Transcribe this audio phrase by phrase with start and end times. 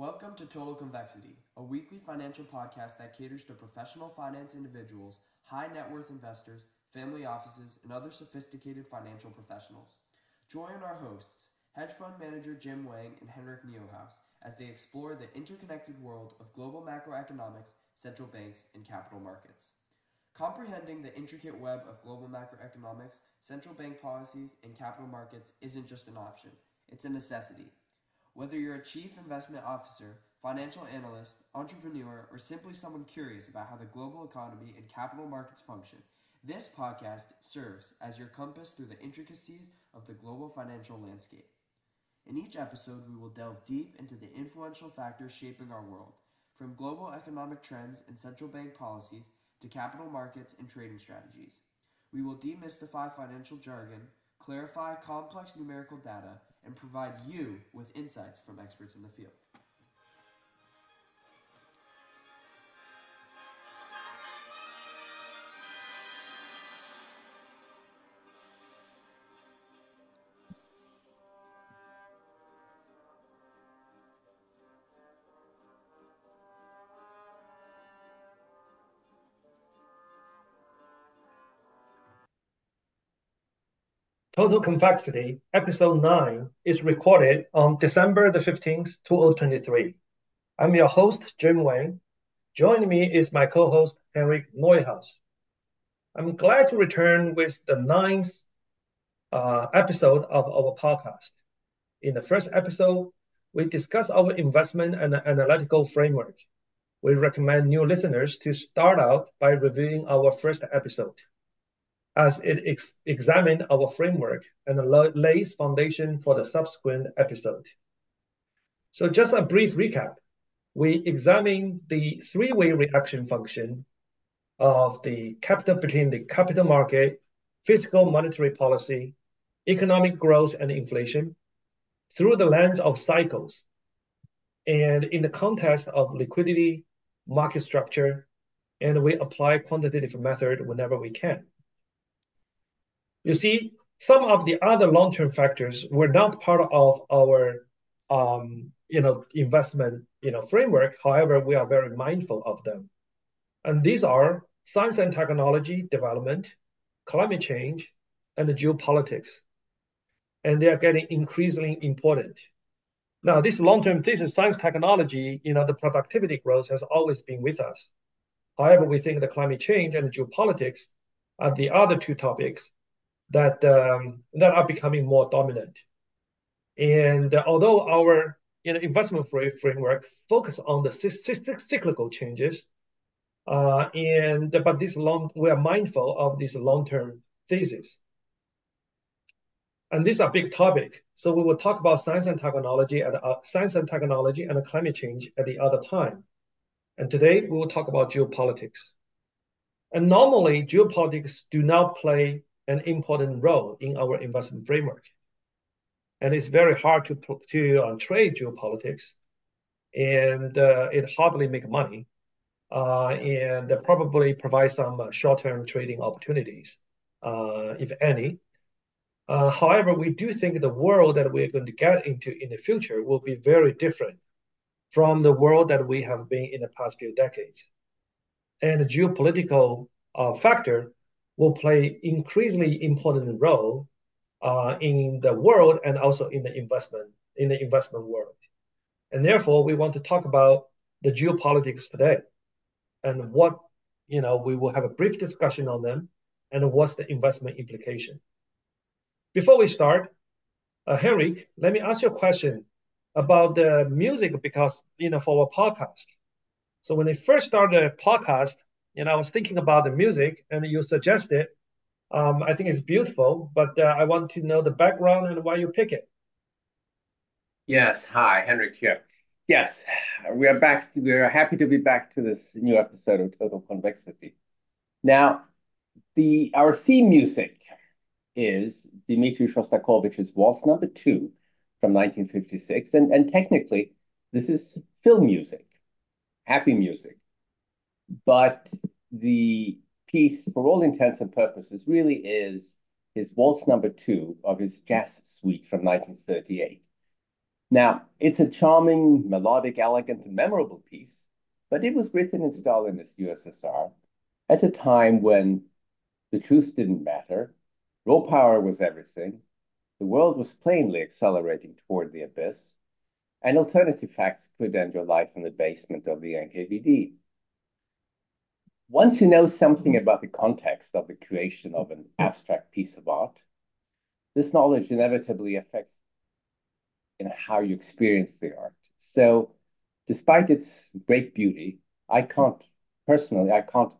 [0.00, 5.66] Welcome to Total Convexity, a weekly financial podcast that caters to professional finance individuals, high
[5.74, 9.98] net worth investors, family offices, and other sophisticated financial professionals.
[10.50, 15.28] Join our hosts, hedge fund manager Jim Wang and Henrik Neuhaus, as they explore the
[15.36, 19.72] interconnected world of global macroeconomics, central banks, and capital markets.
[20.34, 26.08] Comprehending the intricate web of global macroeconomics, central bank policies, and capital markets isn't just
[26.08, 26.52] an option,
[26.88, 27.74] it's a necessity.
[28.40, 33.76] Whether you're a chief investment officer, financial analyst, entrepreneur, or simply someone curious about how
[33.76, 35.98] the global economy and capital markets function,
[36.42, 41.48] this podcast serves as your compass through the intricacies of the global financial landscape.
[42.26, 46.14] In each episode, we will delve deep into the influential factors shaping our world,
[46.56, 49.28] from global economic trends and central bank policies
[49.60, 51.60] to capital markets and trading strategies.
[52.10, 58.58] We will demystify financial jargon, clarify complex numerical data, and provide you with insights from
[58.58, 59.32] experts in the field.
[84.40, 89.94] Total Convexity, Episode 9, is recorded on December the 15th, 2023.
[90.58, 92.00] I'm your host, Jim Wang.
[92.54, 95.04] Joining me is my co-host, Henrik Neuhaus.
[96.16, 98.30] I'm glad to return with the ninth
[99.30, 101.32] uh, episode of our podcast.
[102.00, 103.12] In the first episode,
[103.52, 106.38] we discuss our investment and analytical framework.
[107.02, 111.16] We recommend new listeners to start out by reviewing our first episode
[112.16, 114.78] as it ex examines our framework and
[115.14, 117.66] lays foundation for the subsequent episode.
[118.92, 120.14] So just a brief recap.
[120.74, 123.84] We examine the three-way reaction function
[124.58, 127.22] of the capital between the capital market,
[127.64, 129.14] fiscal monetary policy,
[129.68, 131.36] economic growth and inflation
[132.16, 133.62] through the lens of cycles
[134.66, 136.84] and in the context of liquidity,
[137.26, 138.26] market structure,
[138.80, 141.46] and we apply quantitative method whenever we can.
[143.24, 147.66] You see, some of the other long-term factors were not part of our
[148.08, 150.96] um, you know, investment you know, framework.
[151.02, 152.90] However, we are very mindful of them.
[153.64, 156.52] And these are science and technology development,
[157.06, 157.92] climate change,
[158.36, 159.28] and geopolitics.
[160.44, 162.38] And they are getting increasingly important.
[163.22, 167.60] Now, this long-term thesis, science technology, you know, the productivity growth has always been with
[167.60, 167.90] us.
[168.56, 170.80] However, we think the climate change and geopolitics
[171.38, 172.70] are the other two topics
[173.30, 175.78] that um, that are becoming more dominant.
[176.78, 182.64] And uh, although our you know, investment framework focus on the cyclical changes,
[183.46, 187.98] uh, and but this long we are mindful of this long-term thesis.
[189.92, 191.02] And these are big topic.
[191.14, 194.94] So we will talk about science and technology at uh, science and technology and climate
[194.94, 196.22] change at the other time.
[196.96, 198.78] And today we will talk about geopolitics.
[199.92, 205.04] And normally geopolitics do not play an important role in our investment framework.
[206.20, 207.14] And it's very hard to,
[207.48, 209.14] to uh, trade geopolitics,
[209.94, 212.06] and uh, it hardly make money,
[212.70, 216.78] uh, and probably provide some uh, short-term trading opportunities,
[217.22, 218.38] uh, if any.
[219.28, 222.56] Uh, however, we do think the world that we're going to get into in the
[222.56, 224.18] future will be very different
[224.90, 227.64] from the world that we have been in the past few decades.
[228.62, 229.88] And the geopolitical
[230.40, 230.92] factor
[231.40, 233.88] will play increasingly important role
[234.42, 238.36] uh, in the world and also in the investment in the investment world.
[239.12, 240.68] And therefore, we want to talk about
[241.02, 242.18] the geopolitics today
[243.04, 243.58] and what
[244.08, 246.08] you know we will have a brief discussion on them
[246.52, 248.20] and what's the investment implication.
[249.34, 250.14] Before we start,
[250.86, 252.66] uh, Henrik, let me ask you a question
[253.16, 256.06] about the music because you know for our podcast.
[256.82, 258.56] So when I first started a podcast,
[258.94, 261.46] you know, I was thinking about the music, and you suggested.
[262.12, 265.56] Um, I think it's beautiful, but uh, I want to know the background and why
[265.56, 266.08] you pick it.
[267.66, 268.04] Yes.
[268.06, 269.02] Hi, Henrik here.
[269.46, 269.82] Yes,
[270.32, 270.92] we are back.
[270.92, 274.34] To, we are happy to be back to this new episode of Total Convexity.
[275.02, 275.42] Now,
[276.14, 277.60] the our theme music
[278.36, 281.32] is Dmitri Shostakovich's Waltz Number Two
[281.80, 283.92] from 1956, and and technically,
[284.32, 285.66] this is film music,
[286.44, 287.19] happy music.
[288.24, 288.68] But
[289.12, 289.78] the
[290.08, 292.76] piece, for all intents and purposes, really is
[293.14, 296.86] his waltz number two of his jazz suite from 1938.
[297.70, 301.26] Now, it's a charming, melodic, elegant, and memorable piece,
[301.70, 303.92] but it was written in Stalinist USSR
[304.48, 305.62] at a time when
[306.32, 307.54] the truth didn't matter,
[308.04, 309.42] raw power was everything,
[310.00, 312.74] the world was plainly accelerating toward the abyss,
[313.42, 317.12] and alternative facts could end your life in the basement of the NKVD.
[318.90, 323.06] Once you know something about the context of the creation of an abstract piece of
[323.06, 323.38] art,
[324.34, 326.00] this knowledge inevitably affects
[327.20, 328.74] in how you experience the art.
[328.98, 329.52] So
[330.08, 331.78] despite its great beauty,
[332.08, 332.62] I can't,
[333.06, 333.94] personally, I can't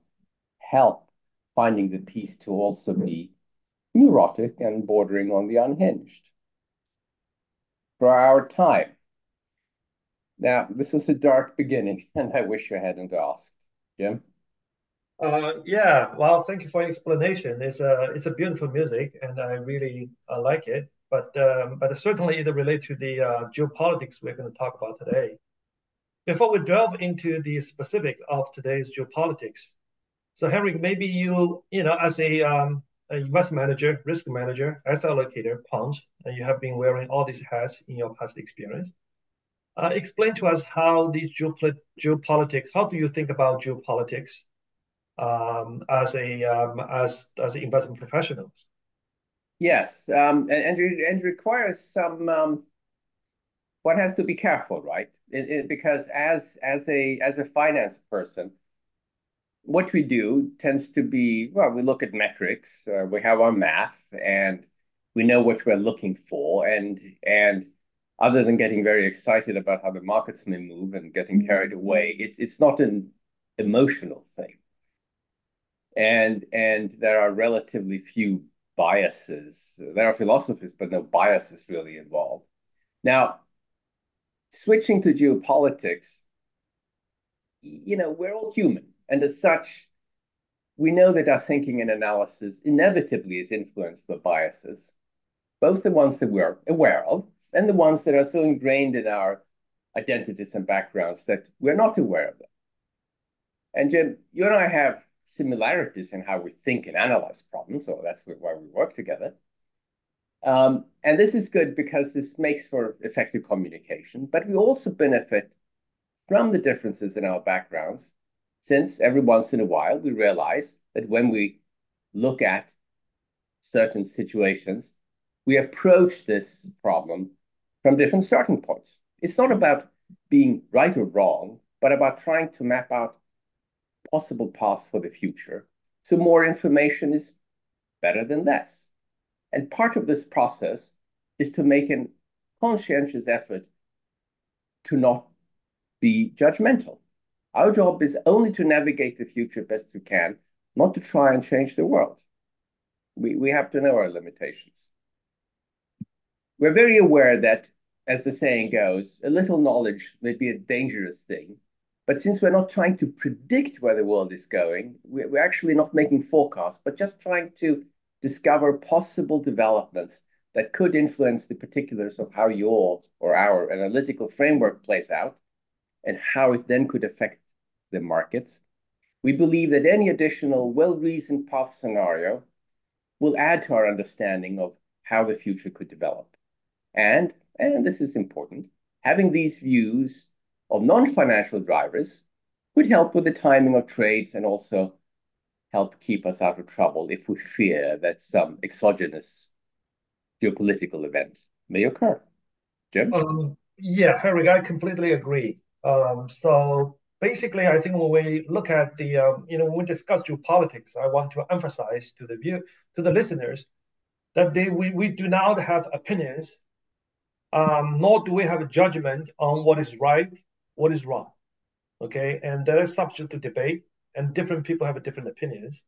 [0.59, 1.09] help
[1.55, 3.31] finding the piece to also be
[3.95, 6.31] neurotic and bordering on the unhinged.
[8.01, 8.97] For our time.
[10.39, 13.55] Now, this was a dark beginning, and I wish you hadn't asked.
[13.99, 14.23] Jim?
[15.21, 17.61] Uh, yeah, well, thank you for your explanation.
[17.61, 20.91] It's a it's a beautiful music, and I really uh, like it.
[21.11, 24.99] But um, but certainly it relates to the uh, geopolitics we're going to talk about
[24.99, 25.37] today.
[26.27, 29.71] Before we delve into the specific of today's geopolitics,
[30.35, 35.59] so Henrik, maybe you you know as a um, investment manager, risk manager, asset allocator,
[35.71, 38.93] quant, and you have been wearing all these hats in your past experience.
[39.77, 42.69] Uh, explain to us how these geopolitics.
[42.75, 44.43] How do you think about geopolitics?
[45.21, 48.67] Um, as a um, as as investment professionals.
[49.59, 52.29] Yes, um, and, and requires some.
[52.29, 52.65] Um,
[53.83, 55.11] one has to be careful, right?
[55.31, 58.53] It, it, because as as a as a finance person,
[59.63, 61.71] what we do tends to be well.
[61.71, 62.89] We look at metrics.
[62.89, 64.65] Uh, we have our math, and
[65.15, 67.67] we know what we're looking for, and and
[68.19, 72.17] other than getting very excited about how the markets may move and getting carried away,
[72.19, 73.11] it's it's not an
[73.59, 74.60] emotional thing
[76.01, 78.45] and and there are relatively few
[78.77, 79.75] biases.
[79.79, 82.47] There are philosophies, but no biases really involved.
[83.05, 83.41] Now,
[84.49, 86.07] switching to geopolitics,
[87.61, 89.89] you know, we're all human, and as such,
[90.79, 94.93] we know that our thinking and analysis inevitably is influenced by biases,
[95.61, 99.07] both the ones that we're aware of and the ones that are so ingrained in
[99.07, 99.43] our
[99.99, 102.49] identities and backgrounds that we're not aware of them.
[103.75, 107.87] And Jim, you and I have similarities in how we think and analyze problems.
[107.87, 109.35] So that's why we work together.
[110.43, 115.53] Um, and this is good because this makes for effective communication, but we also benefit
[116.29, 118.13] from the differences in our backgrounds,
[118.61, 121.61] since every once in a while we realize that when we
[122.15, 122.73] look at
[123.61, 124.95] certain situations,
[125.47, 127.31] we approach this problem
[127.83, 128.99] from different starting points.
[129.21, 129.91] It's not about
[130.29, 133.17] being right or wrong, but about trying to map out
[134.11, 135.67] possible paths for the future.
[136.03, 137.33] So more information is
[138.03, 138.91] better than less.
[139.53, 140.95] And part of this process
[141.39, 142.07] is to make a
[142.61, 143.67] conscientious effort
[144.85, 145.27] to not
[146.01, 146.99] be judgmental.
[147.55, 150.37] Our job is only to navigate the future best we can,
[150.77, 152.21] not to try and change the world.
[153.17, 154.89] We, we have to know our limitations.
[156.59, 157.71] We're very aware that,
[158.07, 161.57] as the saying goes, a little knowledge may be a dangerous thing,
[162.11, 165.95] but since we're not trying to predict where the world is going, we're actually not
[165.95, 167.85] making forecasts, but just trying to
[168.21, 170.23] discover possible developments
[170.57, 175.39] that could influence the particulars of how your or our analytical framework plays out
[176.03, 177.43] and how it then could affect
[177.93, 178.59] the markets.
[179.23, 182.43] We believe that any additional well-reasoned path scenario
[183.21, 184.73] will add to our understanding of
[185.05, 186.35] how the future could develop.
[186.93, 188.67] And, and this is important,
[189.03, 190.27] having these views
[190.71, 192.23] of non-financial drivers
[192.75, 194.95] could help with the timing of trades and also
[195.73, 199.51] help keep us out of trouble if we fear that some exogenous
[200.43, 202.21] geopolitical event may occur.
[202.93, 203.13] Jim?
[203.13, 205.59] Um, yeah, Henrik, I completely agree.
[205.85, 209.85] Um, so basically, I think when we look at the, um, you know, when we
[209.85, 212.63] discuss geopolitics, I want to emphasize to the view
[212.97, 213.65] to the listeners
[214.35, 216.57] that they, we, we do not have opinions,
[217.53, 220.33] nor do we have a judgment on what is right
[220.81, 221.31] what is wrong.
[222.01, 223.83] Okay, and that is subject to debate,
[224.15, 225.83] and different people have different opinions.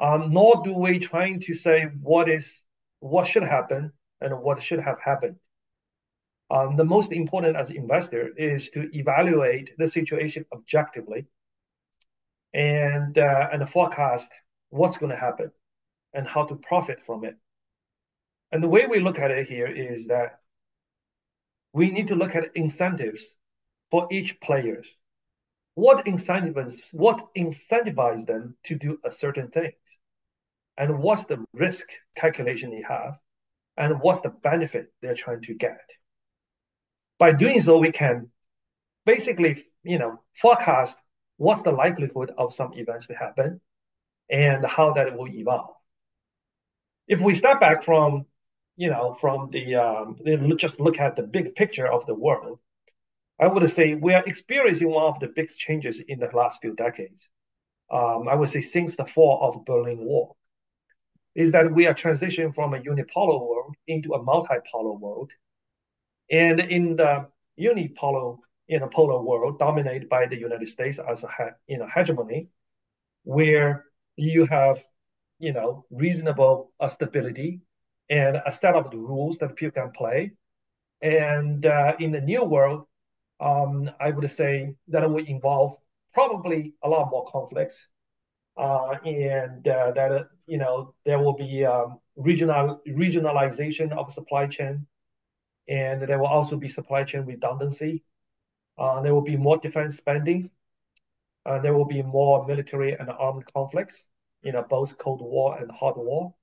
[0.00, 2.62] Um, nor do we trying to say what is
[3.00, 3.92] what should happen
[4.22, 5.36] and what should have happened.
[6.50, 11.26] Um, the most important as an investor is to evaluate the situation objectively
[12.54, 14.32] and uh, and forecast
[14.70, 15.50] what's going to happen
[16.14, 17.36] and how to profit from it.
[18.50, 20.40] And the way we look at it here is that
[21.74, 23.36] we need to look at incentives
[23.90, 24.88] for each players.
[25.74, 29.98] What incentivizes what incentivizes them to do a certain things,
[30.76, 33.18] and what's the risk calculation they have,
[33.76, 35.80] and what's the benefit they're trying to get.
[37.18, 38.30] by doing so, we can
[39.06, 40.96] basically, you know, forecast
[41.36, 43.60] what's the likelihood of some events to happen
[44.30, 45.76] and how that will evolve.
[47.08, 48.26] If we step back from,
[48.76, 50.16] you know, from the um,
[50.56, 52.58] just look at the big picture of the world,
[53.40, 56.74] I would say we are experiencing one of the big changes in the last few
[56.74, 57.28] decades.
[57.90, 60.36] Um, I would say since the fall of Berlin Wall,
[61.34, 65.32] is that we are transitioning from a unipolar world into a multipolar world.
[66.30, 67.28] And in the
[67.58, 71.28] unipolar you know, polar world dominated by the United States as a
[71.66, 72.48] you know, hegemony,
[73.24, 73.84] where
[74.16, 74.84] you have
[75.40, 77.62] you know, reasonable uh, stability
[78.08, 80.32] and a set of the rules that people can play.
[81.02, 82.86] And uh, in the new world,
[83.40, 85.76] um, I would say that it will involve
[86.12, 87.86] probably a lot more conflicts,
[88.56, 94.86] uh, and uh, that you know there will be um, regional regionalization of supply chain,
[95.68, 98.04] and there will also be supply chain redundancy.
[98.78, 100.50] Uh, there will be more defense spending.
[101.46, 104.04] Uh, there will be more military and armed conflicts,
[104.42, 106.34] you know, both Cold War and Hot War.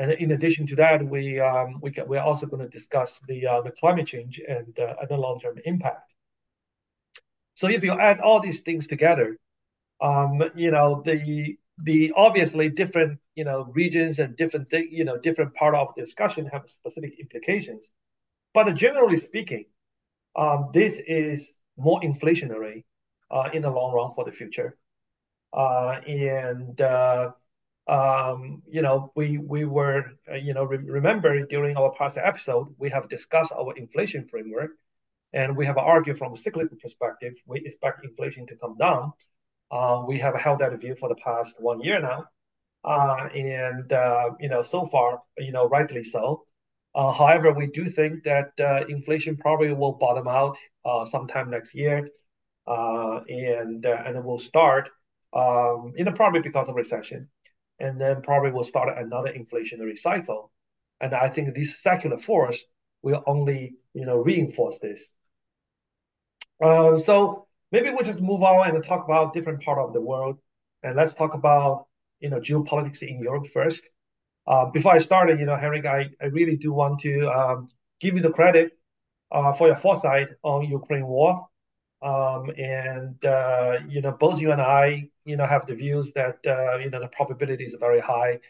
[0.00, 3.60] And in addition to that, we um, we we're also going to discuss the uh,
[3.60, 6.14] the climate change and uh, and the long term impact.
[7.54, 9.36] So if you add all these things together,
[10.00, 15.18] um, you know the the obviously different you know regions and different thing you know
[15.18, 17.84] different part of the discussion have specific implications.
[18.54, 19.66] But generally speaking,
[20.34, 22.84] um, this is more inflationary
[23.30, 24.78] uh, in the long run for the future.
[25.52, 27.32] Uh, and uh,
[27.88, 32.68] um, you know, we we were uh, you know re remember during our past episode
[32.78, 34.70] we have discussed our inflation framework,
[35.32, 39.12] and we have argued from a cyclical perspective we expect inflation to come down.
[39.70, 42.24] Uh, we have held that view for the past one year now,
[42.84, 46.44] uh, and uh, you know so far you know rightly so.
[46.94, 50.56] Uh, however, we do think that uh, inflation probably will bottom out
[51.04, 52.08] sometime next year,
[52.66, 54.90] and and it will start
[55.32, 57.28] um, you know probably because of recession
[57.80, 60.52] and then probably will start another inflationary cycle.
[61.00, 62.62] And I think this secular force
[63.02, 65.12] will only, you know, reinforce this.
[66.62, 70.38] Uh, so maybe we'll just move on and talk about different part of the world,
[70.82, 71.86] and let's talk about,
[72.20, 73.82] you know, geopolitics in Europe first.
[74.46, 77.68] Uh, before I start, you know, Henrik, I, I really do want to um,
[78.00, 78.72] give you the credit
[79.32, 81.46] uh, for your foresight on Ukraine war.
[82.02, 86.38] Um, and uh, you know, both you and I, you know, have the views that
[86.46, 88.40] uh, you know the probability is very high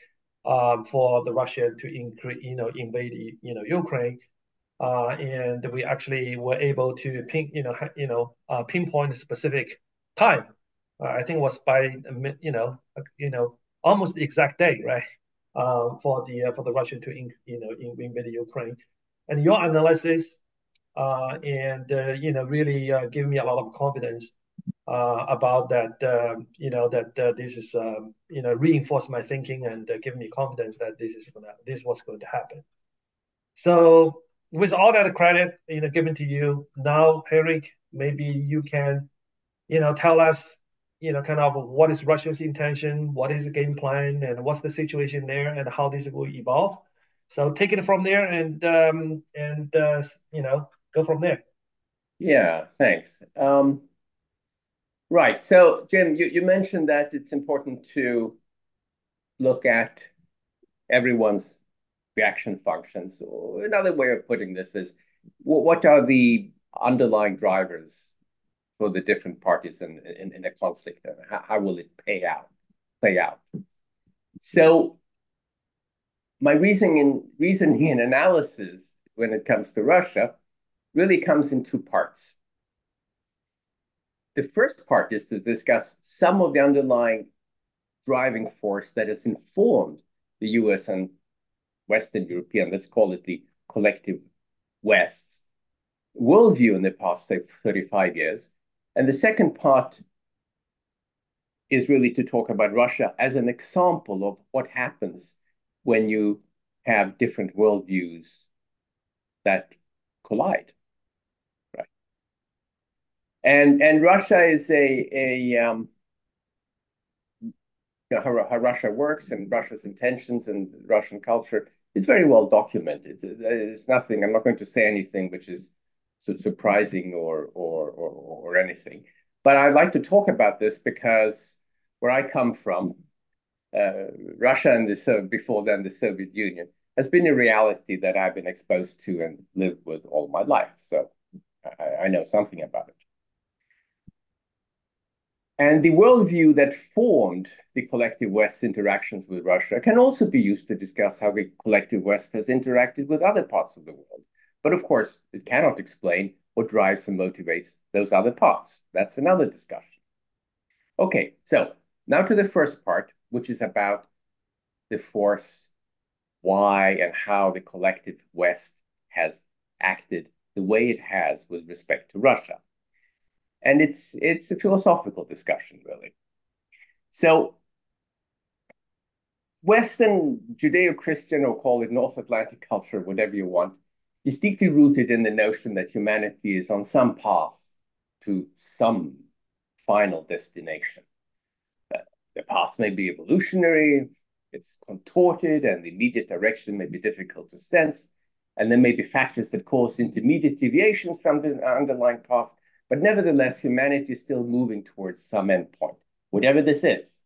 [0.47, 4.19] um, for the Russia to increase, you know, invade, you know, Ukraine.
[4.81, 9.17] Uh, and we actually were able to pin, you know, you know, uh, pinpoint a
[9.17, 9.81] specific
[10.17, 10.47] time.
[11.03, 11.97] Uh, I think was by,
[12.41, 12.79] you know,
[13.19, 15.05] you know, almost the exact day, right,
[15.55, 18.77] uh, for the for the Russia to, in, you know, invade Ukraine.
[19.29, 20.41] And your analysis
[20.97, 24.31] uh, and uh, you know really uh, give me a lot of confidence
[24.87, 26.03] about that.
[26.03, 30.29] Um, you know that this is um, you know reinforce my thinking and give me
[30.29, 32.63] confidence that this is gonna this was going to happen.
[33.55, 34.23] So
[34.53, 39.09] with all that credit you know given to you now, Henrik, maybe you can
[39.69, 40.57] you know tell us
[41.01, 44.61] you know kind of what is Russia's intention, what is the game plan, and what's
[44.61, 46.79] the situation there, and how this will evolve.
[47.29, 51.45] So take it from there and um, and uh, you know go from there.
[52.19, 53.23] Yeah, thanks.
[53.37, 53.83] Um,
[55.11, 55.43] right.
[55.43, 58.37] So, Jim, you, mentioned that it's important to
[59.39, 60.03] look at
[60.91, 61.55] everyone's
[62.17, 63.21] reaction functions.
[63.21, 64.93] Another way of putting this is
[65.43, 66.51] what are the
[66.81, 68.13] underlying drivers
[68.79, 71.07] for the different parties in, a conflict?
[71.29, 72.49] How, how will it pay out,
[73.01, 73.41] play out?
[74.41, 74.99] So
[76.41, 80.35] my reasoning and reasoning and analysis when it comes to Russia
[80.95, 82.37] really comes in two parts.
[84.37, 87.29] The first part is to discuss some of the underlying
[88.07, 89.99] driving force that has informed
[90.41, 91.11] the US and
[91.87, 94.21] Western European, let's call it the collective
[94.83, 95.43] West's
[96.21, 98.49] worldview in the past, say, 35 years.
[98.97, 100.01] And the second part
[101.69, 105.37] is really to talk about Russia as an example of what happens
[105.85, 106.41] when you
[106.85, 108.45] have different worldviews
[109.45, 109.75] that
[110.25, 110.73] collide.
[113.43, 115.89] And and Russia is a a um,
[118.11, 122.49] you know, how, how Russia works and Russia's intentions and Russian culture is very well
[122.49, 123.19] documented.
[123.23, 124.23] It's nothing.
[124.23, 125.69] I'm not going to say anything which is
[126.19, 129.05] surprising or or or, or anything.
[129.43, 131.57] But I'd like to talk about this because
[132.01, 132.95] where I come from,
[133.77, 138.35] uh, Russia and the before then the Soviet Union has been a reality that I've
[138.35, 140.73] been exposed to and lived with all my life.
[140.81, 141.11] So
[141.81, 143.00] I, I know something about it.
[145.61, 150.67] And the worldview that formed the collective West's interactions with Russia can also be used
[150.69, 154.23] to discuss how the collective West has interacted with other parts of the world.
[154.63, 158.85] But of course, it cannot explain what drives and motivates those other parts.
[158.95, 160.01] That's another discussion.
[160.99, 161.75] Okay, so
[162.07, 164.09] now to the first part, which is about
[164.89, 165.69] the force,
[166.41, 169.43] why and how the collective West has
[169.79, 172.61] acted the way it has with respect to Russia
[173.63, 176.15] and it's it's a philosophical discussion really.
[177.11, 177.57] So
[179.63, 183.75] Western Judeo-Christian, or call it North Atlantic culture, whatever you want,
[184.25, 187.59] is deeply rooted in the notion that humanity is on some path
[188.25, 189.17] to some
[189.87, 191.03] final destination.
[192.35, 194.09] The path may be evolutionary,
[194.53, 198.09] it's contorted, and the immediate direction may be difficult to sense,
[198.57, 202.55] and there may be factors that cause intermediate deviations from the underlying path,
[202.91, 205.97] but nevertheless, humanity is still moving towards some endpoint,
[206.31, 207.21] whatever this is.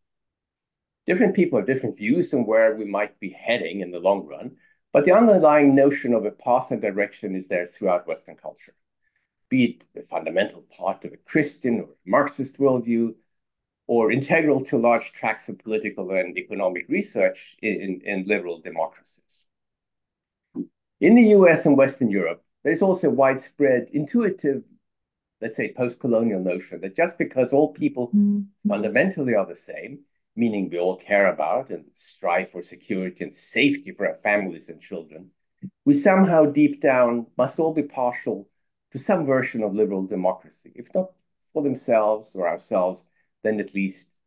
[1.07, 4.57] Different people have different views on where we might be heading in the long run,
[4.93, 8.75] but the underlying notion of a path and direction is there throughout Western culture,
[9.49, 13.15] be it a fundamental part of a Christian or Marxist worldview,
[13.87, 19.45] or integral to large tracts of political and economic research in, in liberal democracies.
[20.99, 24.63] In the US and Western Europe, there's also widespread intuitive
[25.45, 28.43] let's say, post-colonial notion that just because all people mm.
[28.67, 29.99] fundamentally are the same,
[30.35, 34.81] meaning we all care about and strive for security and safety for our families and
[34.81, 35.29] children,
[35.85, 38.49] we somehow deep down must all be partial
[38.91, 41.11] to some version of liberal democracy, if not
[41.53, 43.05] for themselves or ourselves,
[43.43, 44.17] then at least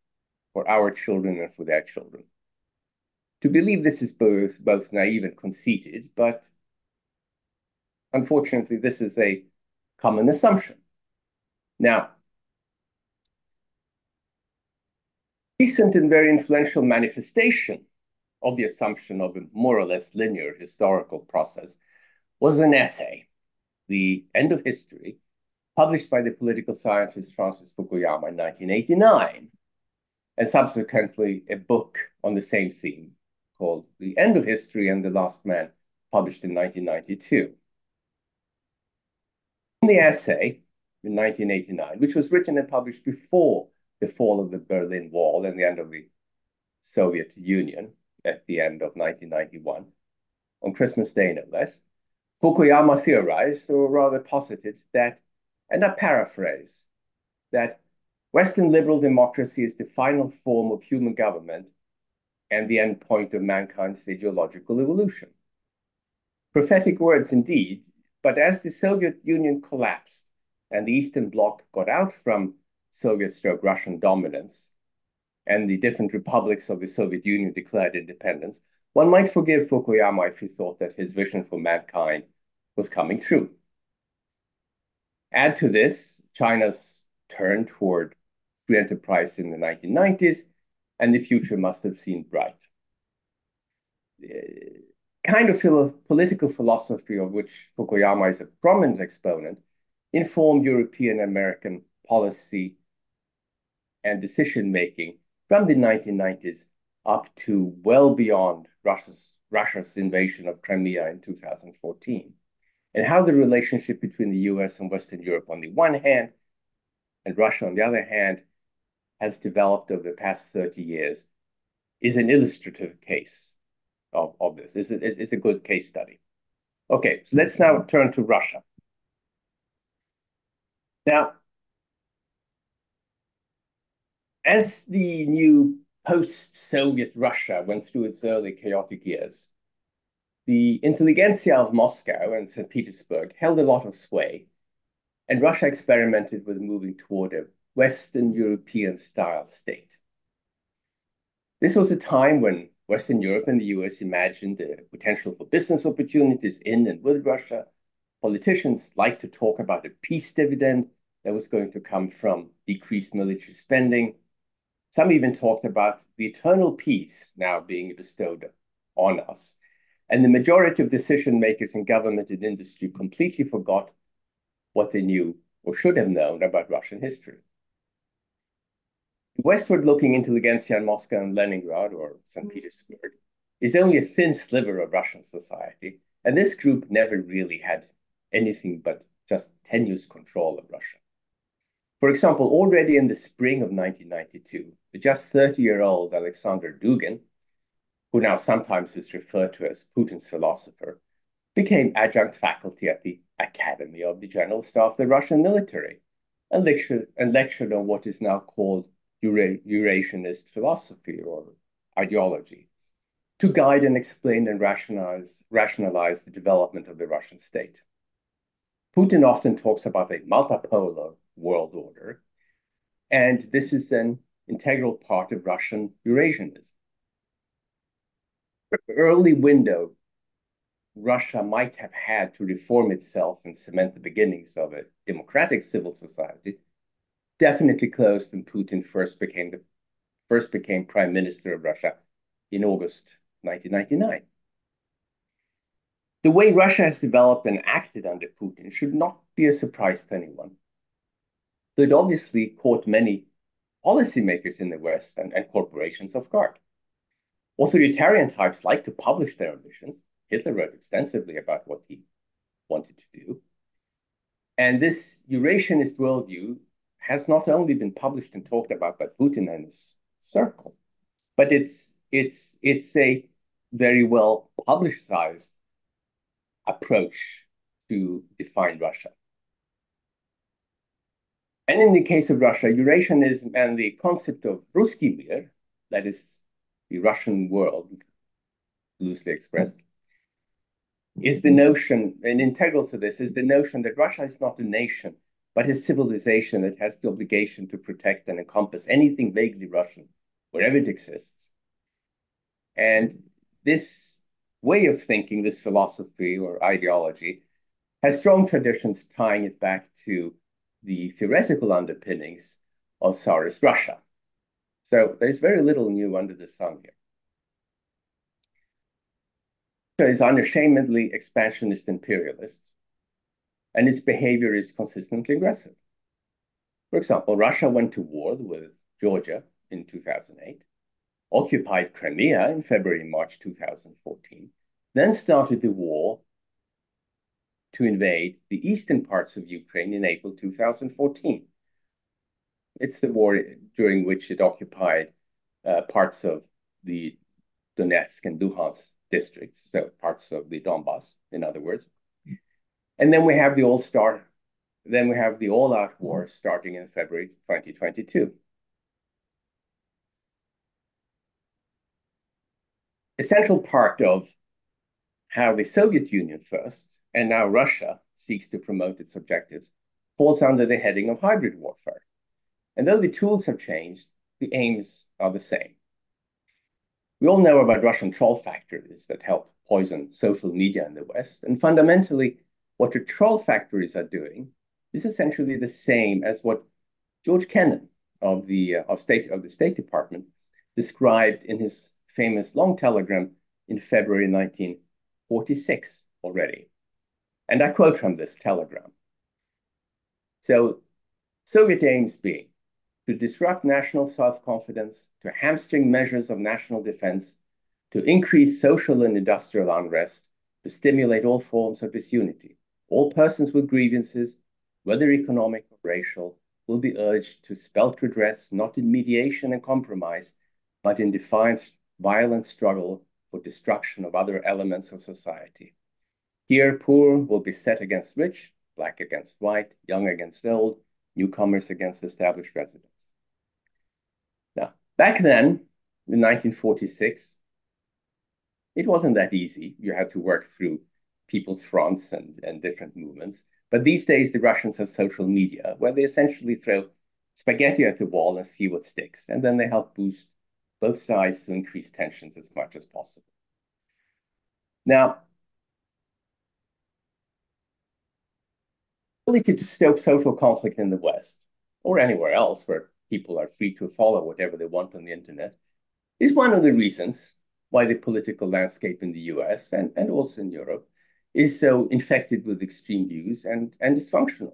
[0.53, 2.23] for our children and for their children.
[3.41, 6.47] To believe this is both, both naive and conceited, but
[8.13, 9.43] unfortunately, this is a
[9.99, 10.78] common assumption.
[11.79, 12.09] Now,
[15.59, 17.85] recent and very influential manifestation
[18.41, 21.77] of the assumption of a more or less linear historical process
[22.39, 23.27] was an essay,
[23.87, 25.17] The End of History,
[25.75, 29.49] published by the political scientist Francis Fukuyama in 1989,
[30.37, 33.11] and subsequently a book on the same theme
[33.57, 35.71] called The End of History and the Last Man,
[36.11, 37.53] published in 1992.
[39.81, 40.61] In the essay,
[41.03, 43.67] in 1989, which was written and published before
[44.01, 46.07] the fall of the Berlin Wall and the end of the
[46.83, 47.91] Soviet Union
[48.25, 49.85] at the end of 1991,
[50.61, 51.81] on Christmas Day no less,
[52.41, 55.19] Fukuyama theorized, or rather posited, that,
[55.69, 56.85] and I paraphrase,
[57.51, 57.79] that
[58.31, 61.67] Western liberal democracy is the final form of human government
[62.51, 65.29] and the end point of mankind's ideological evolution.
[66.53, 67.83] Prophetic words indeed,
[68.23, 70.28] but as the Soviet Union collapsed,
[70.71, 72.55] and the Eastern Bloc got out from
[72.91, 74.71] Soviet stroke Russian dominance,
[75.45, 78.59] and the different republics of the Soviet Union declared independence,
[78.93, 82.23] one might forgive Fukuyama if he thought that his vision for mankind
[82.75, 83.51] was coming true.
[85.31, 88.15] Add to this China's turn toward
[88.65, 90.39] free enterprise in the 1990s,
[90.99, 92.55] and the future must have seemed bright.
[94.19, 94.83] The
[95.25, 99.59] kind of philo political philosophy of which Fukuyama is a prominent exponent
[100.13, 102.75] informed European American policy
[104.03, 105.17] and decision making
[105.47, 106.65] from the 1990s
[107.05, 112.33] up to well beyond Russia's, Russia's invasion of Crimea in 2014,
[112.93, 116.29] and how the relationship between the US and Western Europe on the one hand
[117.25, 118.41] and Russia on the other hand
[119.19, 121.25] has developed over the past 30 years
[122.01, 123.53] is an illustrative case
[124.13, 124.75] of, of this.
[124.75, 126.21] It's a, it's a good case study.
[126.89, 128.63] Okay, so let's now turn to Russia.
[131.05, 131.33] Now,
[134.45, 139.49] as the new post-Soviet Russia went through its early chaotic years,
[140.45, 142.69] the intelligentsia of Moscow and St.
[142.69, 144.47] Petersburg held a lot of sway,
[145.27, 149.97] and Russia experimented with moving toward a Western European style state.
[151.61, 155.85] This was a time when Western Europe and the US imagined the potential for business
[155.85, 157.67] opportunities in and with Russia,
[158.21, 160.87] Politicians like to talk about a peace dividend
[161.23, 164.15] that was going to come from decreased military spending.
[164.89, 168.49] Some even talked about the eternal peace now being bestowed
[168.95, 169.57] on us.
[170.09, 173.91] And the majority of decision makers in government and industry completely forgot
[174.73, 177.39] what they knew or should have known about Russian history.
[179.37, 182.45] Westward looking intelligentsia in Moscow and Leningrad or St.
[182.45, 182.53] Mm-hmm.
[182.53, 183.11] Petersburg
[183.61, 187.85] is only a thin sliver of Russian society, and this group never really had
[188.33, 190.97] anything but just tenuous control of Russia.
[191.99, 197.19] For example, already in the spring of 1992, the just 30-year-old Alexander Dugin,
[198.11, 201.01] who now sometimes is referred to as Putin's philosopher,
[201.55, 206.01] became adjunct faculty at the Academy of the General Staff of the Russian military
[206.51, 208.85] and lectured, and lectured on what is now called
[209.21, 211.43] Eura Eurasianist philosophy or
[211.97, 212.69] ideology
[213.39, 217.81] to guide and explain and rationalize, rationalize the development of the Russian state.
[218.95, 222.21] Putin often talks about a multipolar world order,
[223.11, 226.71] and this is an integral part of Russian Eurasianism.
[228.89, 229.93] Early window
[230.95, 235.93] Russia might have had to reform itself and cement the beginnings of a democratic civil
[235.93, 236.59] society
[237.39, 239.61] definitely closed when Putin first became the
[240.27, 241.95] first became prime minister of Russia
[242.51, 243.07] in August
[243.41, 244.28] 1999.
[246.23, 250.15] The way Russia has developed and acted under Putin should not be a surprise to
[250.15, 250.57] anyone.
[251.77, 253.25] It obviously caught many
[253.85, 256.59] policymakers in the West and, and corporations off guard.
[257.57, 259.95] Authoritarian types like to publish their ambitions.
[260.27, 262.01] Hitler wrote extensively about what he
[262.67, 263.41] wanted to do.
[264.57, 266.57] And this Eurasianist worldview
[266.97, 270.75] has not only been published and talked about by Putin and his circle,
[271.37, 273.25] but it's it's it's a
[273.71, 275.53] very well publicized
[276.69, 277.45] approach
[277.89, 279.09] to define Russia.
[281.67, 285.51] And in the case of Russia, Eurasianism and the concept of Ruski Mir,
[285.91, 286.41] that is
[286.89, 287.91] the Russian world,
[288.99, 289.77] loosely expressed,
[291.21, 294.63] is the notion, and integral to this is the notion that Russia is not a
[294.63, 295.15] nation,
[295.53, 300.07] but a civilization that has the obligation to protect and encompass anything vaguely Russian,
[300.51, 301.51] wherever it exists.
[302.75, 303.23] And
[303.65, 304.18] this
[304.61, 307.43] way of thinking, this philosophy or ideology,
[308.03, 310.35] has strong traditions tying it back to
[310.83, 312.57] the theoretical underpinnings
[313.01, 313.99] of Tsarist Russia.
[314.83, 316.93] So there's very little new under the sun here.
[319.99, 322.59] Russia is unashamedly expansionist imperialist,
[323.75, 325.75] and its behavior is consistently aggressive.
[326.89, 330.63] For example, Russia went to war with Georgia in 2008,
[331.31, 334.49] occupied Crimea in February and March 2014,
[334.95, 336.19] then started the war
[337.73, 341.45] to invade the eastern parts of Ukraine in April 2014.
[342.79, 343.39] It's the war
[343.75, 345.13] during which it occupied
[345.65, 346.43] uh, parts of
[346.83, 347.17] the
[347.77, 351.87] Donetsk and Luhansk districts, so parts of the Donbass, in other words.
[352.97, 354.25] And then we have the all-star,
[354.85, 358.33] then we have the all-out war starting in February 2022.
[363.19, 364.29] Essential part of
[365.27, 369.71] how the Soviet Union first and now Russia seeks to promote its objectives,
[370.17, 372.01] falls under the heading of hybrid warfare.
[372.77, 374.07] And though the tools have changed,
[374.39, 375.75] the aims are the same.
[377.19, 381.43] We all know about Russian troll factories that help poison social media in the West.
[381.43, 382.37] And fundamentally,
[382.77, 384.51] what the troll factories are doing
[384.93, 386.63] is essentially the same as what
[387.25, 387.89] George Kennan
[388.21, 390.25] of the, uh, of, State, of the State Department
[390.77, 393.31] described in his famous long telegram
[393.69, 396.67] in February 1946 already.
[397.47, 398.91] And I quote from this telegram.
[400.41, 400.81] So,
[401.45, 402.47] Soviet aims being
[403.07, 407.37] to disrupt national self-confidence, to hamstring measures of national defense,
[407.91, 410.25] to increase social and industrial unrest,
[410.63, 412.57] to stimulate all forms of disunity.
[412.89, 414.35] All persons with grievances,
[414.83, 420.33] whether economic or racial, will be urged to spelt redress not in mediation and compromise,
[420.83, 425.75] but in defiant, violent struggle for destruction of other elements of society.
[426.47, 430.79] Here, poor will be set against rich, black against white, young against old,
[431.15, 433.11] newcomers against established residents.
[434.55, 435.67] Now, back then,
[436.07, 437.35] in 1946,
[438.75, 439.75] it wasn't that easy.
[439.79, 440.79] You had to work through
[441.27, 443.45] people's fronts and, and different movements.
[443.69, 446.89] But these days, the Russians have social media, where they essentially throw
[447.35, 449.29] spaghetti at the wall and see what sticks.
[449.29, 450.27] And then they help boost
[450.81, 453.25] both sides to increase tensions as much as possible.
[454.85, 455.19] Now,
[459.27, 461.45] ability to stoke social conflict in the West
[461.83, 465.55] or anywhere else where people are free to follow whatever they want on the internet
[466.19, 467.35] is one of the reasons
[467.69, 470.87] why the political landscape in the US and, and also in Europe
[471.33, 474.53] is so infected with extreme views and, and dysfunctional.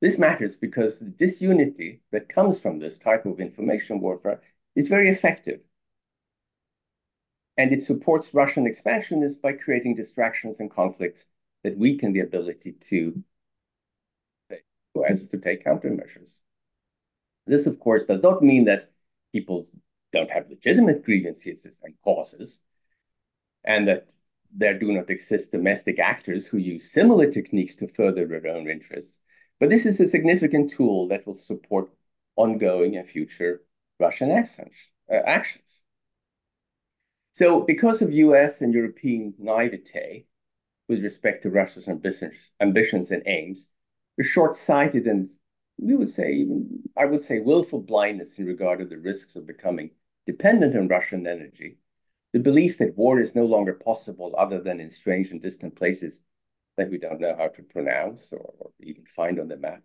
[0.00, 4.40] This matters because the disunity that comes from this type of information warfare
[4.76, 5.60] is very effective.
[7.56, 11.26] And it supports Russian expansionists by creating distractions and conflicts
[11.62, 13.22] that weaken the ability to
[14.96, 16.38] US to take countermeasures.
[17.46, 18.90] This, of course, does not mean that
[19.32, 19.66] people
[20.12, 22.60] don't have legitimate grievances and causes,
[23.64, 24.08] and that
[24.52, 29.18] there do not exist domestic actors who use similar techniques to further their own interests.
[29.60, 31.90] But this is a significant tool that will support
[32.36, 33.62] ongoing and future
[34.00, 34.72] Russian actions.
[35.10, 35.82] Uh, actions.
[37.32, 40.26] So because of US and European naivete
[40.88, 43.68] with respect to Russia's ambitions, ambitions and aims,
[44.16, 45.30] the short-sighted and
[45.78, 49.46] we would say even I would say willful blindness in regard to the risks of
[49.46, 49.90] becoming
[50.26, 51.78] dependent on Russian energy,
[52.32, 56.22] the belief that war is no longer possible other than in strange and distant places
[56.76, 59.82] that we don't know how to pronounce or, or even find on the map.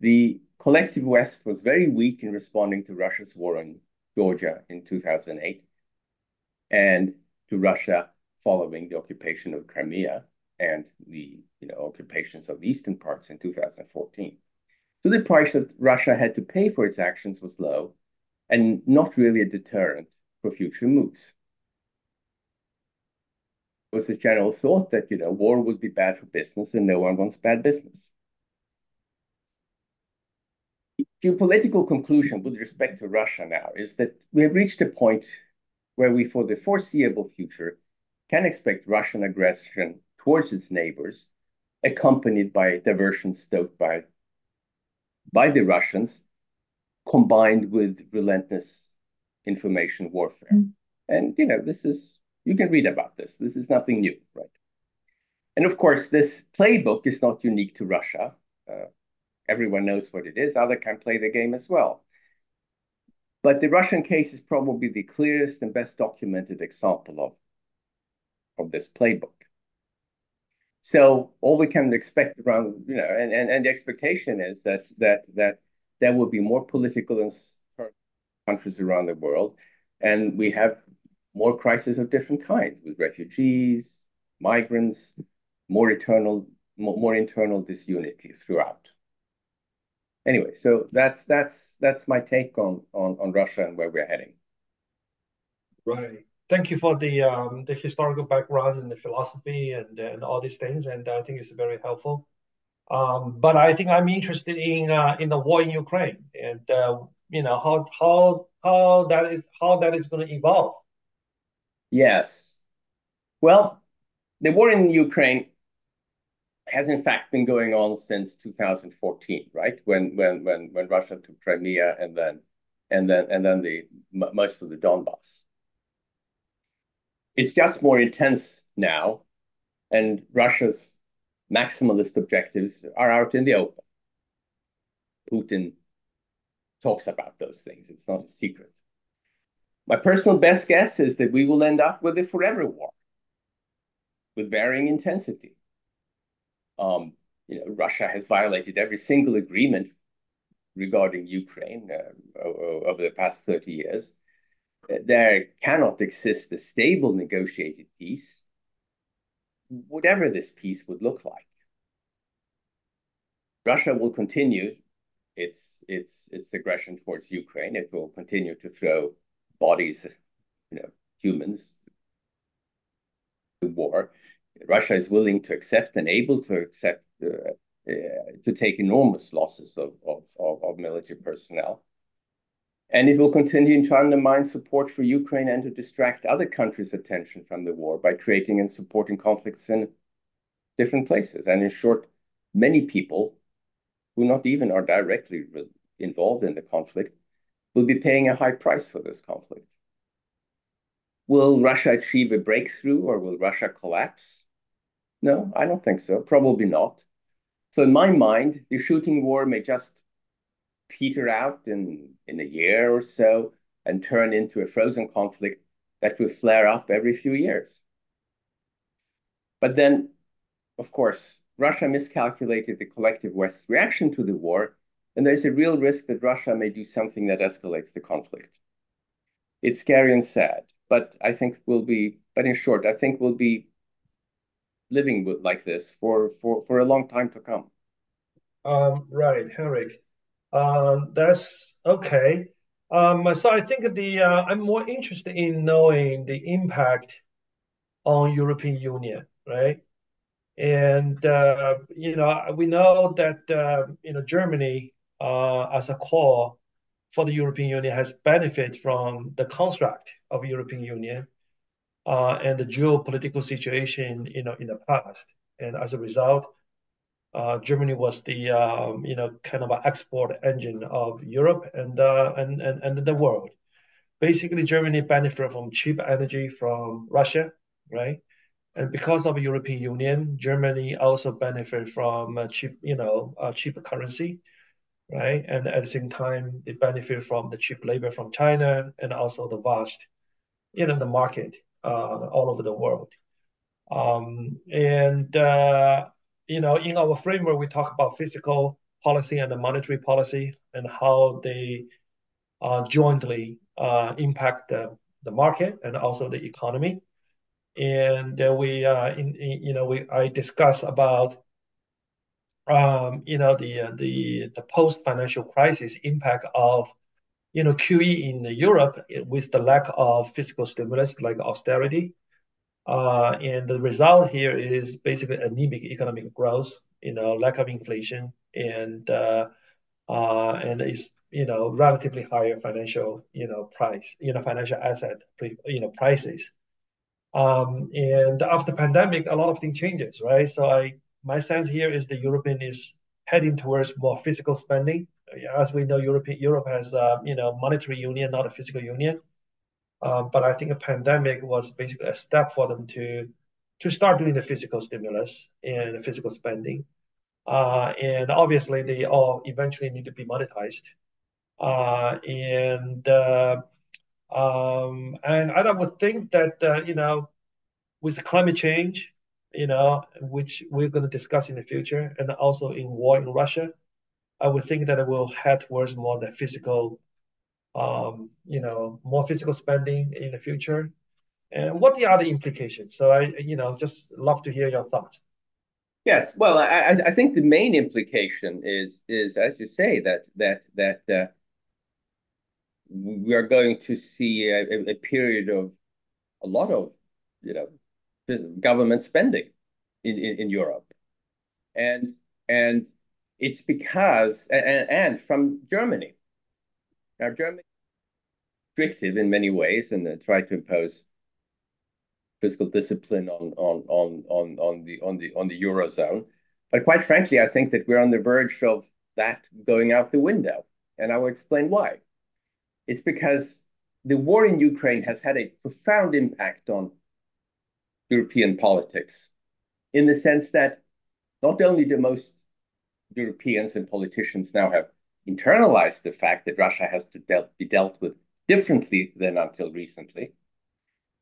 [0.00, 3.80] The collective West was very weak in responding to Russia's war on
[4.16, 5.64] Georgia in 2008
[6.70, 7.14] and
[7.48, 8.10] to Russia
[8.42, 10.24] following the occupation of Crimea
[10.58, 14.38] and the you know, occupations of the eastern parts in 2014.
[15.02, 17.94] So the price that Russia had to pay for its actions was low
[18.48, 20.08] and not really a deterrent
[20.42, 21.32] for future moves.
[23.92, 26.86] It was the general thought that you know war would be bad for business and
[26.86, 28.10] no one wants bad business.
[31.24, 35.24] Geopolitical conclusion with respect to Russia now is that we have reached a point
[35.96, 37.78] where we, for the foreseeable future,
[38.28, 41.26] can expect Russian aggression towards its neighbors,
[41.82, 44.04] accompanied by diversion stoked by
[45.32, 46.22] by the Russians,
[47.08, 48.92] combined with relentless
[49.46, 50.50] information warfare.
[50.52, 50.70] Mm.
[51.08, 53.36] And, you know, this is, you can read about this.
[53.36, 54.46] This is nothing new, right?
[55.56, 58.34] And of course, this playbook is not unique to Russia.
[58.70, 58.86] Uh,
[59.48, 60.56] everyone knows what it is.
[60.56, 62.02] Others can play the game as well.
[63.42, 68.88] But the Russian case is probably the clearest and best documented example of, of this
[68.88, 69.30] playbook.
[70.82, 74.86] So all we can expect around, you know, and, and, and the expectation is that
[74.98, 75.58] that that
[76.00, 77.32] there will be more political and
[78.46, 79.56] countries around the world,
[80.00, 80.76] and we have
[81.34, 83.96] more crises of different kinds with refugees,
[84.40, 85.14] migrants,
[85.68, 88.90] more eternal, more, more internal disunity throughout.
[90.26, 94.34] Anyway, so that's that's that's my take on on on Russia and where we're heading.
[95.84, 100.40] Right thank you for the um, the historical background and the philosophy and and all
[100.40, 102.26] these things, and I think it's very helpful.
[102.90, 107.00] Um, but I think I'm interested in uh, in the war in Ukraine and uh,
[107.30, 110.74] you know how how how that is how that is going to evolve.
[111.90, 112.58] Yes,
[113.40, 113.82] well,
[114.40, 115.46] the war in Ukraine
[116.76, 119.80] has in fact been going on since 2014, right?
[119.84, 122.40] When when when when Russia took Crimea and then
[122.90, 125.42] and then and then the most of the Donbass
[127.36, 129.20] it's just more intense now,
[129.90, 130.96] and Russia's
[131.52, 133.84] maximalist objectives are out in the open.
[135.30, 135.72] Putin
[136.82, 137.90] talks about those things.
[137.90, 138.72] It's not a secret.
[139.86, 142.90] My personal best guess is that we will end up with a forever war
[144.34, 145.54] with varying intensity.
[146.78, 147.12] Um,
[147.48, 149.92] you know, Russia has violated every single agreement
[150.74, 154.14] regarding Ukraine uh, over the past 30 years
[155.04, 158.44] there cannot exist a stable negotiated peace,
[159.68, 161.46] whatever this peace would look like.
[163.64, 164.76] Russia will continue
[165.36, 167.74] its its its aggression towards Ukraine.
[167.74, 169.12] It will continue to throw
[169.58, 170.06] bodies,
[170.70, 171.80] you know, humans
[173.60, 174.12] to war.
[174.66, 177.52] Russia is willing to accept and able to accept uh,
[177.88, 177.92] uh,
[178.44, 181.82] to take enormous losses of, of, of, of military personnel
[182.90, 187.44] and it will continue to undermine support for Ukraine and to distract other countries' attention
[187.44, 189.88] from the war by creating and supporting conflicts in
[190.78, 191.46] different places.
[191.46, 192.08] And in short,
[192.54, 193.36] many people
[194.14, 195.44] who not even are directly
[195.98, 197.16] involved in the conflict
[197.74, 199.66] will be paying a high price for this conflict.
[201.26, 204.45] Will Russia achieve a breakthrough or will Russia collapse?
[205.22, 206.20] No, I don't think so.
[206.22, 207.04] Probably not.
[207.72, 209.92] So, in my mind, the shooting war may just
[210.88, 213.54] peter out in, in a year or so
[213.86, 215.64] and turn into a frozen conflict
[216.02, 217.82] that will flare up every few years.
[219.60, 220.14] But then,
[220.78, 224.76] of course, Russia miscalculated the collective West's reaction to the war,
[225.16, 228.58] and there's a real risk that Russia may do something that escalates the conflict.
[229.62, 233.34] It's scary and sad, but I think we'll be, but in short, I think we'll
[233.34, 233.68] be
[234.90, 237.70] living with, like this for, for, for a long time to come.
[238.64, 240.02] Um, right, Henrik.
[240.52, 242.48] Um, that's okay.
[242.90, 247.20] Um, so I think the uh, I'm more interested in knowing the impact
[248.04, 249.80] on European Union, right?
[250.56, 256.56] And uh, you know, we know that uh, you know Germany uh, as a core
[257.10, 261.26] for the European Union has benefited from the construct of European Union
[262.06, 265.26] uh, and the geopolitical situation, you know, in the past.
[265.58, 266.46] And as a result,
[267.34, 271.98] uh, Germany was the um, you know kind of an export engine of Europe and
[272.00, 273.50] uh, and, and and the world.
[274.20, 277.52] Basically, Germany benefited from cheap energy from Russia,
[277.92, 278.20] right?
[278.74, 284.40] And because of the European Union, Germany also benefited from cheap, you know, cheap currency,
[285.10, 285.44] right?
[285.46, 289.48] And at the same time, they benefit from the cheap labor from China and also
[289.48, 290.06] the vast,
[290.72, 291.56] you know, the market
[291.92, 293.12] all over the world.
[293.90, 296.06] Um, and uh,
[296.46, 300.88] you know, in our framework, we talk about fiscal policy and the monetary policy and
[300.88, 301.84] how they
[302.60, 307.00] uh, jointly uh, impact the, the market and also the economy.
[307.76, 311.36] And uh, we, in, in, you know, we I discuss about
[312.66, 316.90] um, you know the uh, the the post financial crisis impact of
[317.56, 318.96] you know QE in Europe
[319.34, 322.14] with the lack of fiscal stimulus like austerity
[322.86, 328.32] uh, and the result here is basically anemic economic growth, you know, lack of inflation,
[328.54, 329.48] and uh,
[330.08, 335.16] uh, and is you know relatively higher financial you know price, you know, financial asset
[335.64, 336.52] you know prices.
[337.34, 340.48] Um, and after pandemic, a lot of things changes, right?
[340.48, 345.08] So I my sense here is the European is heading towards more physical spending.
[345.56, 349.20] As we know, European Europe has uh, you know monetary union, not a physical union.
[350.02, 353.28] Um, but I think a pandemic was basically a step for them to
[353.80, 356.84] to start doing the physical stimulus and physical spending.
[357.46, 360.82] Uh, and obviously, they all eventually need to be monetized.
[361.58, 363.62] Uh, and uh,
[364.30, 367.28] um, and I would think that uh, you know,
[368.00, 369.14] with climate change,
[369.52, 373.26] you know, which we're going to discuss in the future, and also in war in
[373.28, 373.72] Russia,
[374.40, 377.00] I would think that it will head towards more the physical
[377.76, 380.90] um, you know, more physical spending in the future?
[381.52, 382.96] And what are the other implications?
[382.96, 385.20] So I, you know, just love to hear your thoughts.
[386.04, 390.62] Yes, well, I, I think the main implication is is as you say that that
[390.76, 391.26] that uh,
[392.88, 395.72] we are going to see a, a period of
[396.44, 396.92] a lot of
[397.42, 397.68] you know
[398.60, 399.50] government spending
[400.04, 400.86] in, in, in Europe,
[401.74, 402.14] and
[402.48, 402.86] and
[403.38, 406.14] it's because and, and from Germany.
[407.18, 407.62] Now Germany
[408.76, 411.04] restrictive in many ways and uh, try to impose
[412.40, 416.24] fiscal discipline on on on on on the on the on the eurozone.
[416.70, 418.84] But quite frankly, I think that we're on the verge of
[419.16, 420.66] that going out the window,
[420.98, 422.00] and I will explain why.
[422.86, 423.64] It's because
[424.04, 426.92] the war in Ukraine has had a profound impact on
[428.10, 429.30] European politics,
[429.92, 430.82] in the sense that
[431.42, 432.32] not only do most
[433.14, 434.90] Europeans and politicians now have
[435.28, 437.20] internalized the fact that Russia has to
[437.58, 438.14] be dealt with
[438.48, 440.32] differently than until recently.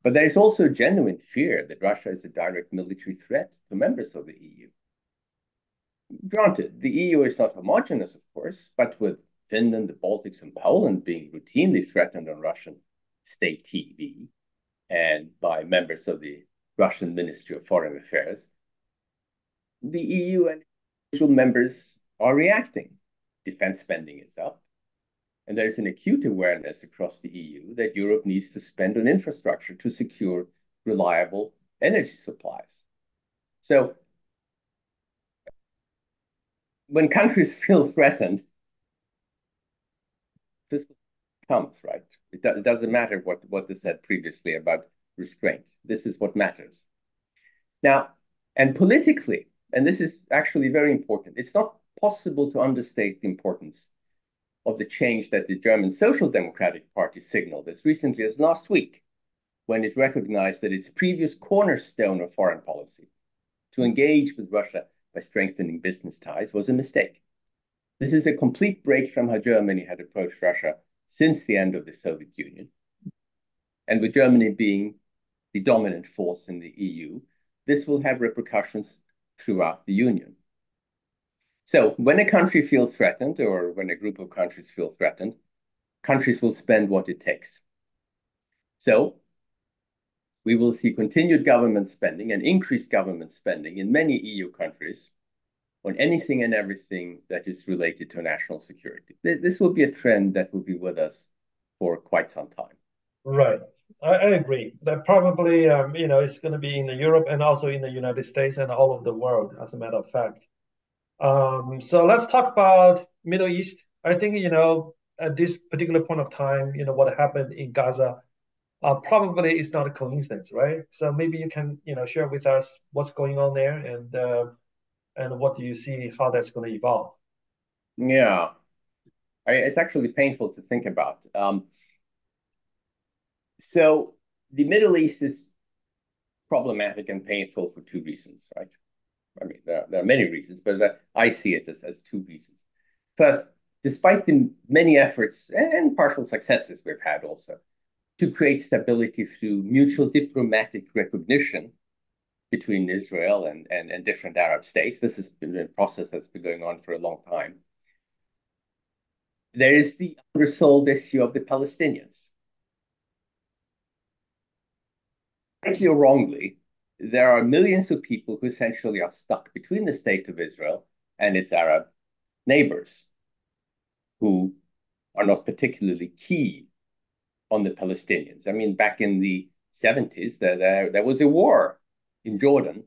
[0.03, 3.75] But there is also a genuine fear that Russia is a direct military threat to
[3.75, 4.69] members of the EU.
[6.27, 9.17] Granted, the EU is not homogenous, of course, but with
[9.49, 12.77] Finland, the Baltics, and Poland being routinely threatened on Russian
[13.23, 14.27] state TV
[14.89, 16.43] and by members of the
[16.77, 18.49] Russian Ministry of Foreign Affairs,
[19.81, 20.63] the EU and
[21.15, 22.89] individual members are reacting.
[23.45, 24.61] Defense spending is up.
[25.47, 29.75] And there's an acute awareness across the EU that Europe needs to spend on infrastructure
[29.75, 30.47] to secure
[30.85, 32.83] reliable energy supplies.
[33.61, 33.95] So
[36.87, 38.43] when countries feel threatened,
[40.69, 40.85] this
[41.47, 42.03] comes, right?
[42.33, 44.87] It, do, it doesn't matter what, what they said previously about
[45.17, 45.65] restraint.
[45.85, 46.83] This is what matters.
[47.83, 48.09] Now,
[48.57, 53.87] and politically, and this is actually very important, it's not possible to understate the importance
[54.65, 59.03] of the change that the German Social Democratic Party signaled as recently as last week,
[59.65, 63.09] when it recognized that its previous cornerstone of foreign policy,
[63.73, 67.21] to engage with Russia by strengthening business ties, was a mistake.
[67.99, 70.75] This is a complete break from how Germany had approached Russia
[71.07, 72.69] since the end of the Soviet Union.
[73.87, 74.95] And with Germany being
[75.53, 77.21] the dominant force in the EU,
[77.67, 78.97] this will have repercussions
[79.39, 80.35] throughout the Union.
[81.65, 85.35] So when a country feels threatened or when a group of countries feel threatened,
[86.03, 87.61] countries will spend what it takes.
[88.77, 89.15] So
[90.43, 95.09] we will see continued government spending and increased government spending in many EU countries
[95.83, 99.15] on anything and everything that is related to national security.
[99.23, 101.27] This will be a trend that will be with us
[101.79, 102.77] for quite some time.
[103.23, 103.59] Right.
[104.01, 107.41] I, I agree that probably um, you know it's going to be in Europe and
[107.41, 110.45] also in the United States and all over the world, as a matter of fact.
[111.19, 113.83] Um, so let's talk about Middle East.
[114.03, 117.71] I think you know at this particular point of time, you know what happened in
[117.71, 118.21] Gaza
[118.83, 120.81] uh, probably is not a coincidence, right?
[120.89, 124.45] So maybe you can you know share with us what's going on there and uh,
[125.15, 127.11] and what do you see how that's going to evolve.
[127.97, 128.49] Yeah,
[129.47, 131.19] I, it's actually painful to think about.
[131.33, 131.65] Um,
[133.59, 134.15] so
[134.51, 135.49] the Middle East is
[136.49, 138.69] problematic and painful for two reasons, right?
[139.41, 142.63] I mean, there, there are many reasons, but I see it as, as two reasons.
[143.17, 143.43] First,
[143.83, 147.57] despite the many efforts and partial successes we've had also
[148.19, 151.73] to create stability through mutual diplomatic recognition
[152.51, 156.43] between Israel and, and, and different Arab states, this has been a process that's been
[156.43, 157.55] going on for a long time.
[159.53, 162.29] There is the unresolved issue of the Palestinians.
[165.65, 166.57] Rightly or wrongly,
[166.99, 170.85] there are millions of people who essentially are stuck between the state of Israel
[171.17, 171.87] and its Arab
[172.45, 173.05] neighbors
[174.19, 174.53] who
[175.15, 176.67] are not particularly key
[177.49, 178.47] on the Palestinians.
[178.47, 181.79] I mean, back in the 70s, there, there, there was a war
[182.23, 182.83] in Jordan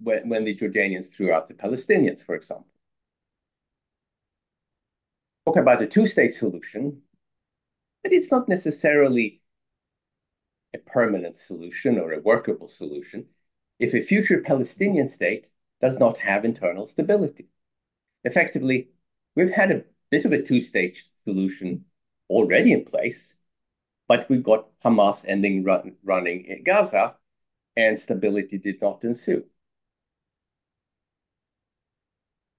[0.00, 2.66] when, when the Jordanians threw out the Palestinians, for example.
[5.46, 7.02] Talk about the two-state solution,
[8.02, 9.39] but it's not necessarily
[10.74, 13.26] a permanent solution or a workable solution
[13.78, 15.48] if a future Palestinian state
[15.80, 17.48] does not have internal stability.
[18.24, 18.90] Effectively,
[19.34, 21.86] we've had a bit of a two-stage solution
[22.28, 23.36] already in place,
[24.06, 27.16] but we got Hamas ending run, running in Gaza,
[27.76, 29.44] and stability did not ensue.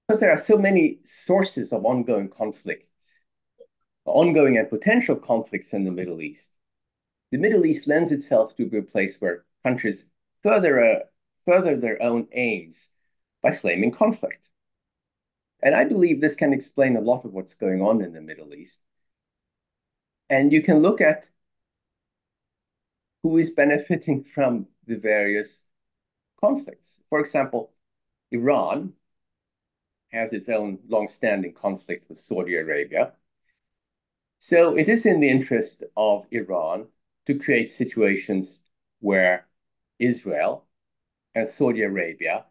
[0.08, 2.90] Because there are so many sources of ongoing conflict,
[4.06, 6.52] ongoing and potential conflicts in the Middle East,
[7.32, 10.06] the Middle East lends itself to be a place where countries
[10.44, 11.00] further, uh,
[11.46, 12.90] further their own aims
[13.42, 14.50] by flaming conflict.
[15.64, 18.54] And I believe this can explain a lot of what's going on in the Middle
[18.54, 18.82] East.
[20.30, 21.28] And you can look at
[23.24, 25.64] who is benefiting from the various
[26.40, 26.98] conflicts.
[27.10, 27.72] For example,
[28.32, 28.94] Iran
[30.12, 33.14] has its own long-standing conflict with Saudi Arabia.
[34.40, 36.88] So it is in the interest of Iran
[37.32, 38.62] to create situations
[39.00, 39.48] where
[40.00, 40.68] Israel
[41.34, 42.46] and Saudi Arabia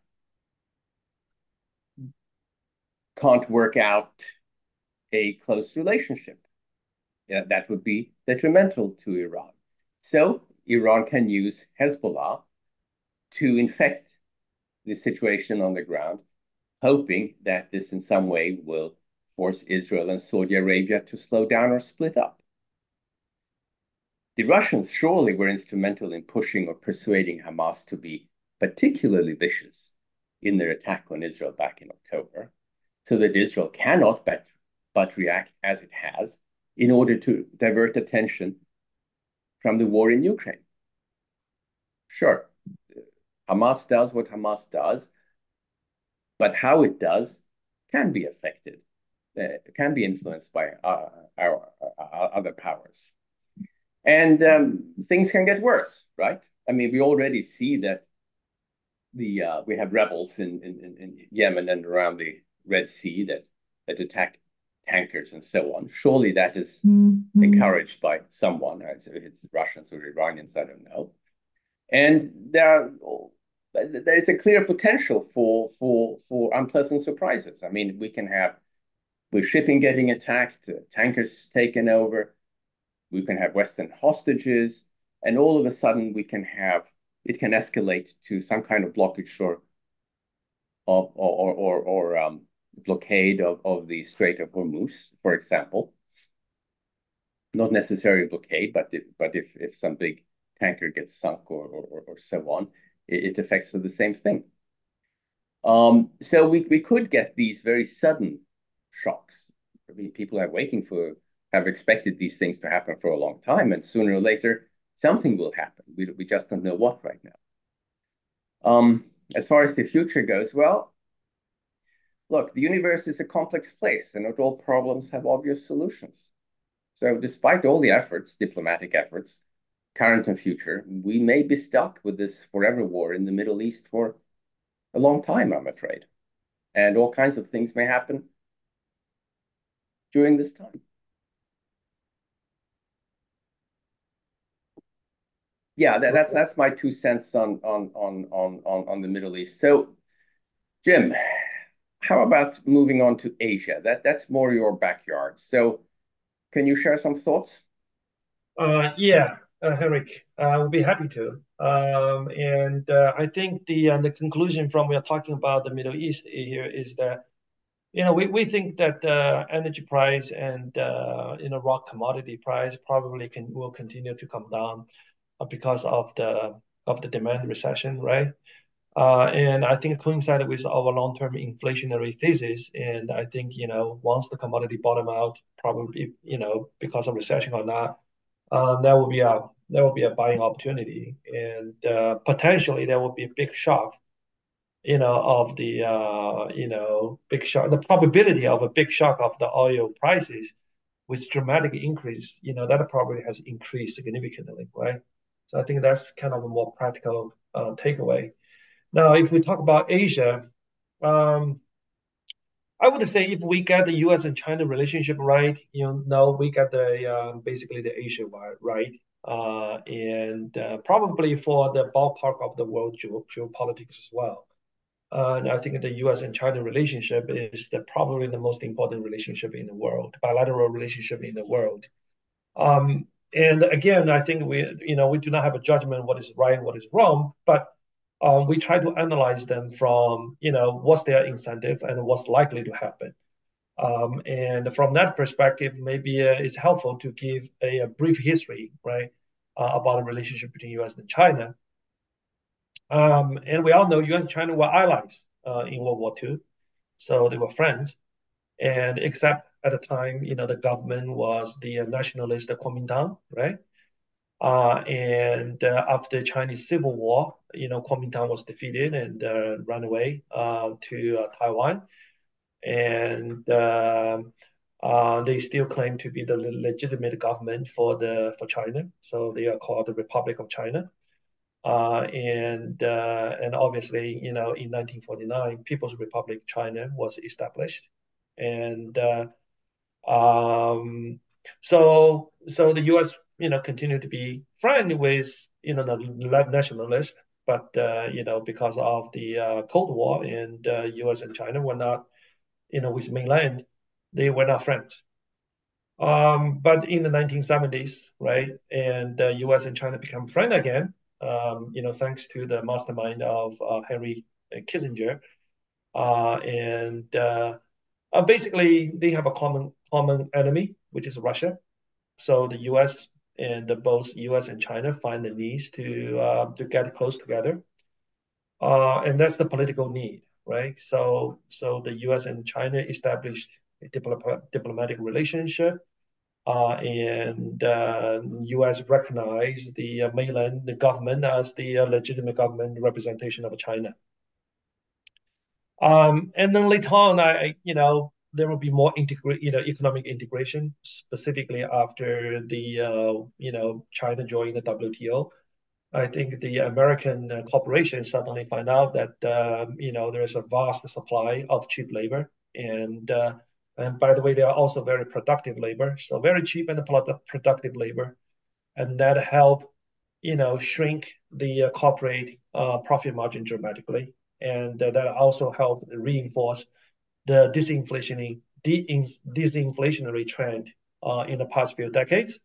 [3.16, 4.12] can't work out
[5.12, 6.40] a close relationship.
[7.28, 9.50] Yeah, that would be detrimental to Iran.
[10.00, 12.42] So Iran can use Hezbollah
[13.32, 14.10] to infect
[14.86, 16.20] the situation on the ground,
[16.80, 18.94] hoping that this in some way will
[19.36, 22.39] force Israel and Saudi Arabia to slow down or split up.
[24.40, 29.92] The Russians surely were instrumental in pushing or persuading Hamas to be particularly vicious
[30.40, 32.50] in their attack on Israel back in October,
[33.02, 34.46] so that Israel cannot but,
[34.94, 36.38] but react as it has
[36.74, 38.56] in order to divert attention
[39.60, 40.64] from the war in Ukraine.
[42.08, 42.48] Sure,
[43.46, 45.10] Hamas does what Hamas does,
[46.38, 47.42] but how it does
[47.92, 48.80] can be affected,
[49.38, 51.68] uh, can be influenced by uh, our,
[51.98, 53.12] our, other powers.
[54.04, 56.42] And um, things can get worse, right?
[56.68, 58.06] I mean, we already see that
[59.12, 63.46] the uh, we have rebels in, in, in Yemen and around the Red Sea that,
[63.86, 64.38] that attack
[64.86, 65.88] tankers and so on.
[65.92, 67.42] Surely that is mm-hmm.
[67.42, 68.80] encouraged by someone.
[68.80, 69.00] Right?
[69.00, 71.12] So it's Russians or Iranians, I don't know.
[71.92, 72.90] And there are
[73.74, 77.62] there is a clear potential for for for unpleasant surprises.
[77.62, 78.56] I mean, we can have
[79.32, 82.34] with shipping getting attacked, tankers taken over,
[83.10, 84.84] we can have Western hostages,
[85.22, 86.84] and all of a sudden we can have
[87.24, 89.60] it can escalate to some kind of blockage or
[90.86, 92.42] or or or, or um,
[92.84, 95.92] blockade of, of the Strait of Hormuz, for example.
[97.52, 100.24] Not necessarily blockade, but if, but if if some big
[100.58, 102.68] tanker gets sunk or or, or so on,
[103.08, 104.44] it, it affects the same thing.
[105.64, 108.40] Um, so we we could get these very sudden
[108.92, 109.34] shocks.
[109.90, 111.16] I mean, people are waiting for
[111.52, 115.36] have expected these things to happen for a long time, and sooner or later, something
[115.36, 115.84] will happen.
[115.96, 118.70] We, we just don't know what right now.
[118.70, 120.92] Um, as far as the future goes, well,
[122.28, 126.30] look, the universe is a complex place, and not all problems have obvious solutions.
[126.94, 129.38] So despite all the efforts, diplomatic efforts,
[129.94, 133.88] current and future, we may be stuck with this forever war in the Middle East
[133.88, 134.16] for
[134.94, 136.04] a long time, I'm afraid.
[136.74, 138.24] And all kinds of things may happen
[140.12, 140.80] during this time.
[145.80, 149.34] Yeah, that, that's that's my two cents on on on on on on the Middle
[149.38, 149.58] East.
[149.58, 149.96] So,
[150.84, 151.14] Jim,
[152.00, 153.80] how about moving on to Asia?
[153.82, 155.40] That that's more your backyard.
[155.40, 155.80] So,
[156.52, 157.60] can you share some thoughts?
[158.58, 161.40] Uh, yeah, uh, Henrik, uh, I would be happy to.
[161.58, 165.74] Um, and uh, I think the uh, the conclusion from we are talking about the
[165.74, 167.24] Middle East here is that
[167.94, 172.36] you know we, we think that uh, energy price and uh, you know raw commodity
[172.36, 174.84] price probably can will continue to come down uh,
[175.46, 178.28] because of the of the demand recession, right?
[178.96, 182.70] Uh, and I think coincided with our long-term inflationary thesis.
[182.74, 187.14] And I think you know once the commodity bottom out, probably you know because of
[187.14, 187.98] recession or not,
[188.52, 193.00] uh, there will be a there will be a buying opportunity, and uh, potentially there
[193.00, 193.94] will be a big shock
[194.82, 199.18] you know, of the, uh, you know, big shock, the probability of a big shock
[199.20, 200.54] of the oil prices
[201.06, 205.00] with dramatic increase, you know, that probably has increased significantly, right?
[205.50, 208.30] So I think that's kind of a more practical uh, takeaway.
[208.92, 210.48] Now, if we talk about Asia,
[211.02, 211.58] um,
[212.80, 214.24] I would say if we get the U.S.
[214.24, 218.26] and China relationship right, you know, we get the um, basically the Asia
[218.60, 218.92] right,
[219.24, 224.46] uh, and uh, probably for the ballpark of the world geopolitics as well.
[225.10, 226.22] Uh, and I think the U.S.
[226.22, 231.24] and China relationship is the, probably the most important relationship in the world, bilateral relationship
[231.24, 231.86] in the world.
[232.56, 236.18] Um, and again, I think we, you know, we do not have a judgment what
[236.18, 237.68] is right and what is wrong, but
[238.22, 242.64] um, we try to analyze them from, you know, what's their incentive and what's likely
[242.64, 243.14] to happen.
[243.78, 248.72] Um, and from that perspective, maybe uh, it's helpful to give a, a brief history,
[248.84, 249.10] right,
[249.56, 250.98] uh, about the relationship between U.S.
[250.98, 251.54] and China.
[252.90, 254.22] Um, and we all know U.S.
[254.22, 256.38] and China were allies uh, in World War II,
[256.96, 257.96] so they were friends.
[258.60, 263.58] And except at the time, you know, the government was the nationalist Kuomintang, right?
[264.40, 269.84] Uh, and uh, after Chinese Civil War, you know, Kuomintang was defeated and uh, ran
[269.84, 271.82] away uh, to uh, Taiwan.
[272.62, 274.32] And um,
[274.82, 278.88] uh, they still claim to be the legitimate government for the for China.
[279.00, 280.90] So they are called the Republic of China.
[281.64, 287.88] And and obviously, you know, in 1949, People's Republic China was established,
[288.38, 288.98] and
[290.10, 291.20] um,
[291.60, 293.14] so so the U.S.
[293.38, 295.28] you know continued to be friendly with
[295.62, 300.66] you know the nationalists, but uh, you know because of the uh, Cold War and
[300.66, 301.22] U.S.
[301.22, 302.04] and China were not
[302.70, 303.64] you know with mainland,
[304.12, 305.02] they were not friends.
[305.98, 309.66] Um, but in the 1970s, right, and the U.S.
[309.66, 314.24] and China become friends again um, you know, thanks to the mastermind of uh, Henry
[314.52, 315.20] Kissinger.
[315.94, 317.54] Uh, and uh,
[318.12, 321.58] uh, basically, they have a common common enemy, which is Russia.
[322.18, 323.08] So the U.S.
[323.38, 324.48] and both U.S.
[324.48, 327.62] and China find the needs to uh, to get close together,
[328.60, 330.78] uh, and that's the political need, right?
[330.78, 332.26] So so the U.S.
[332.26, 333.50] and China established
[333.82, 333.88] a
[334.52, 335.78] diplomatic relationship
[336.46, 338.82] uh, and uh, U.S.
[338.88, 343.94] recognize the uh, mainland the government as the uh, legitimate government representation of China.
[345.82, 349.60] Um, and then later on, I you know there will be more integrate you know
[349.60, 355.30] economic integration specifically after the uh, you know China joined the WTO.
[355.92, 360.36] I think the American uh, corporations suddenly find out that um, you know there is
[360.36, 362.30] a vast supply of cheap labor.
[362.54, 363.10] And
[363.80, 366.84] and by the way, they are also very productive labor, so very cheap and
[367.26, 368.16] productive labor,
[368.76, 369.72] and that help,
[370.20, 375.88] you know, shrink the uh, corporate uh, profit margin dramatically, and uh, that also help
[375.90, 376.66] reinforce
[377.30, 380.72] the disinflationary disinflationary trend
[381.02, 382.40] uh, in the past few decades.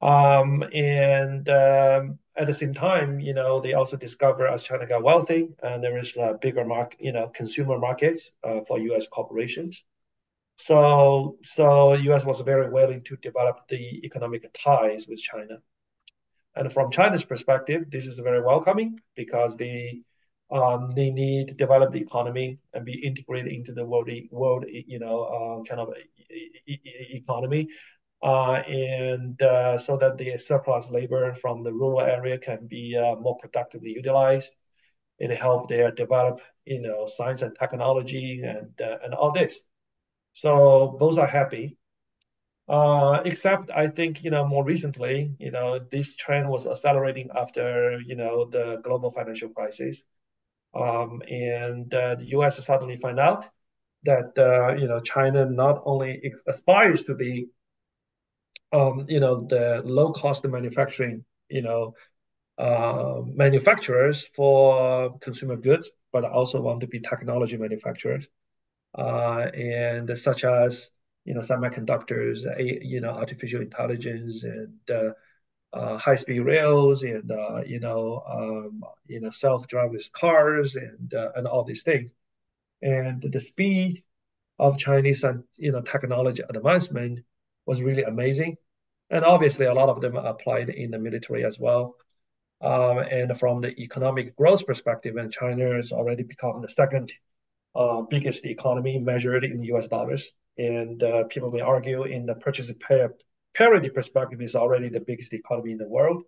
[0.00, 5.02] Um, and um, at the same time, you know, they also discover as China got
[5.02, 9.06] wealthy, and there is a bigger market, you know, consumer markets uh, for U.S.
[9.06, 9.84] corporations.
[10.56, 12.24] So, so U.S.
[12.24, 15.58] was very willing to develop the economic ties with China.
[16.56, 20.00] And from China's perspective, this is very welcoming because they
[20.52, 24.98] um, they need to develop the economy and be integrated into the world world you
[24.98, 25.92] know uh, kind of
[26.68, 27.68] economy,
[28.22, 33.16] uh, and uh, so that the surplus labor from the rural area can be uh,
[33.16, 34.52] more productively utilized.
[35.20, 39.62] and help their develop you know science and technology and uh, and all this.
[40.34, 41.76] So both are happy.
[42.68, 48.00] Uh, except I think you know more recently, you know, this trend was accelerating after
[48.06, 50.02] you know the global financial crisis,
[50.74, 52.64] um, and uh, the U.S.
[52.64, 53.48] suddenly find out
[54.04, 57.48] that uh, you know China not only aspires to be,
[58.72, 61.94] um, you know, the low cost manufacturing, you know,
[62.58, 68.28] uh, manufacturers for consumer goods, but also want to be technology manufacturers,
[68.96, 70.90] uh, and such as
[71.24, 72.44] you know semiconductors,
[72.82, 74.74] you know artificial intelligence, and
[75.72, 81.30] uh, uh, high-speed rails, and uh, you know um, you know self-driverless cars, and uh,
[81.36, 82.12] and all these things,
[82.82, 84.02] and the speed
[84.58, 85.24] of Chinese
[85.58, 87.20] you know technology advancement
[87.66, 88.56] was really amazing,
[89.10, 91.96] and obviously a lot of them applied in the military as well.
[92.62, 97.10] Um, and from the economic growth perspective, and China has already become the second
[97.74, 100.32] uh, biggest economy measured in US dollars.
[100.58, 102.76] And uh, people may argue in the purchasing
[103.54, 106.24] parity perspective is already the biggest economy in the world.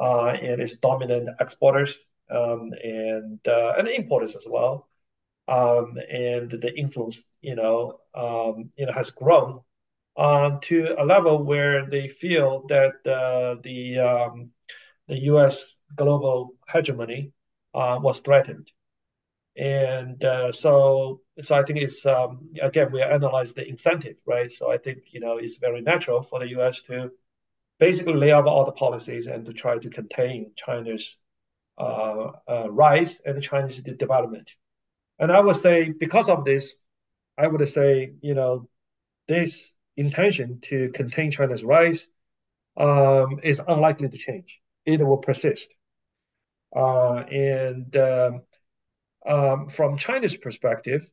[0.00, 1.98] Uh, and it's dominant exporters
[2.30, 4.88] um, and uh, and importers as well.
[5.48, 9.60] Um, and the influence, you know, um, you know, has grown
[10.16, 14.50] uh, to a level where they feel that uh, the um,
[15.08, 15.76] the U.S.
[15.94, 17.32] global hegemony
[17.74, 18.70] uh, was threatened.
[19.60, 24.50] And uh, so, so I think it's um, again we analyze the incentive, right?
[24.50, 26.82] So I think you know it's very natural for the U.S.
[26.82, 27.10] to
[27.78, 31.18] basically lay out all the policies and to try to contain China's
[31.78, 34.50] uh, uh, rise and China's development.
[35.18, 36.78] And I would say because of this,
[37.36, 38.68] I would say you know
[39.28, 42.08] this intention to contain China's rise
[42.78, 45.68] um, is unlikely to change it will persist.
[46.74, 48.42] Uh, and um,
[49.26, 51.08] um, from China's perspective,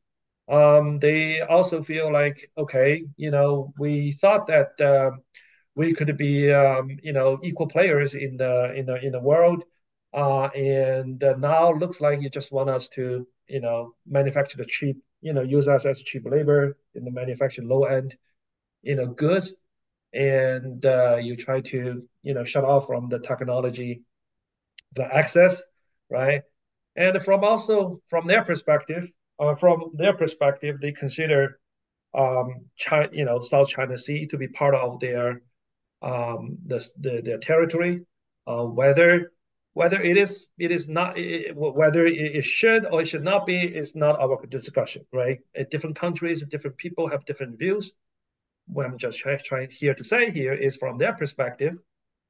[0.50, 5.12] um, they also feel like, okay, you know, we thought that uh,
[5.76, 9.64] we could be, um, you know, equal players in the in the in the world,
[10.14, 14.66] uh, and uh, now looks like you just want us to, you know, manufacture the
[14.66, 18.16] cheap, you know, use us as cheap labor in the manufacture low end,
[18.82, 19.54] you know, goods.
[20.14, 24.04] And uh, you try to you know shut off from the technology
[24.96, 25.64] the access
[26.10, 26.44] right
[26.98, 31.60] and from also from their perspective uh, from their perspective they consider
[32.14, 35.42] um, China, you know South China Sea to be part of their
[36.02, 38.02] um, the, the their territory.
[38.46, 39.32] Uh, whether
[39.74, 43.60] whether it is it is not it, whether it should or it should not be
[43.60, 45.40] is not our discussion right?
[45.70, 47.92] Different countries different people have different views.
[48.66, 51.78] What I'm just trying try, here to say here is from their perspective,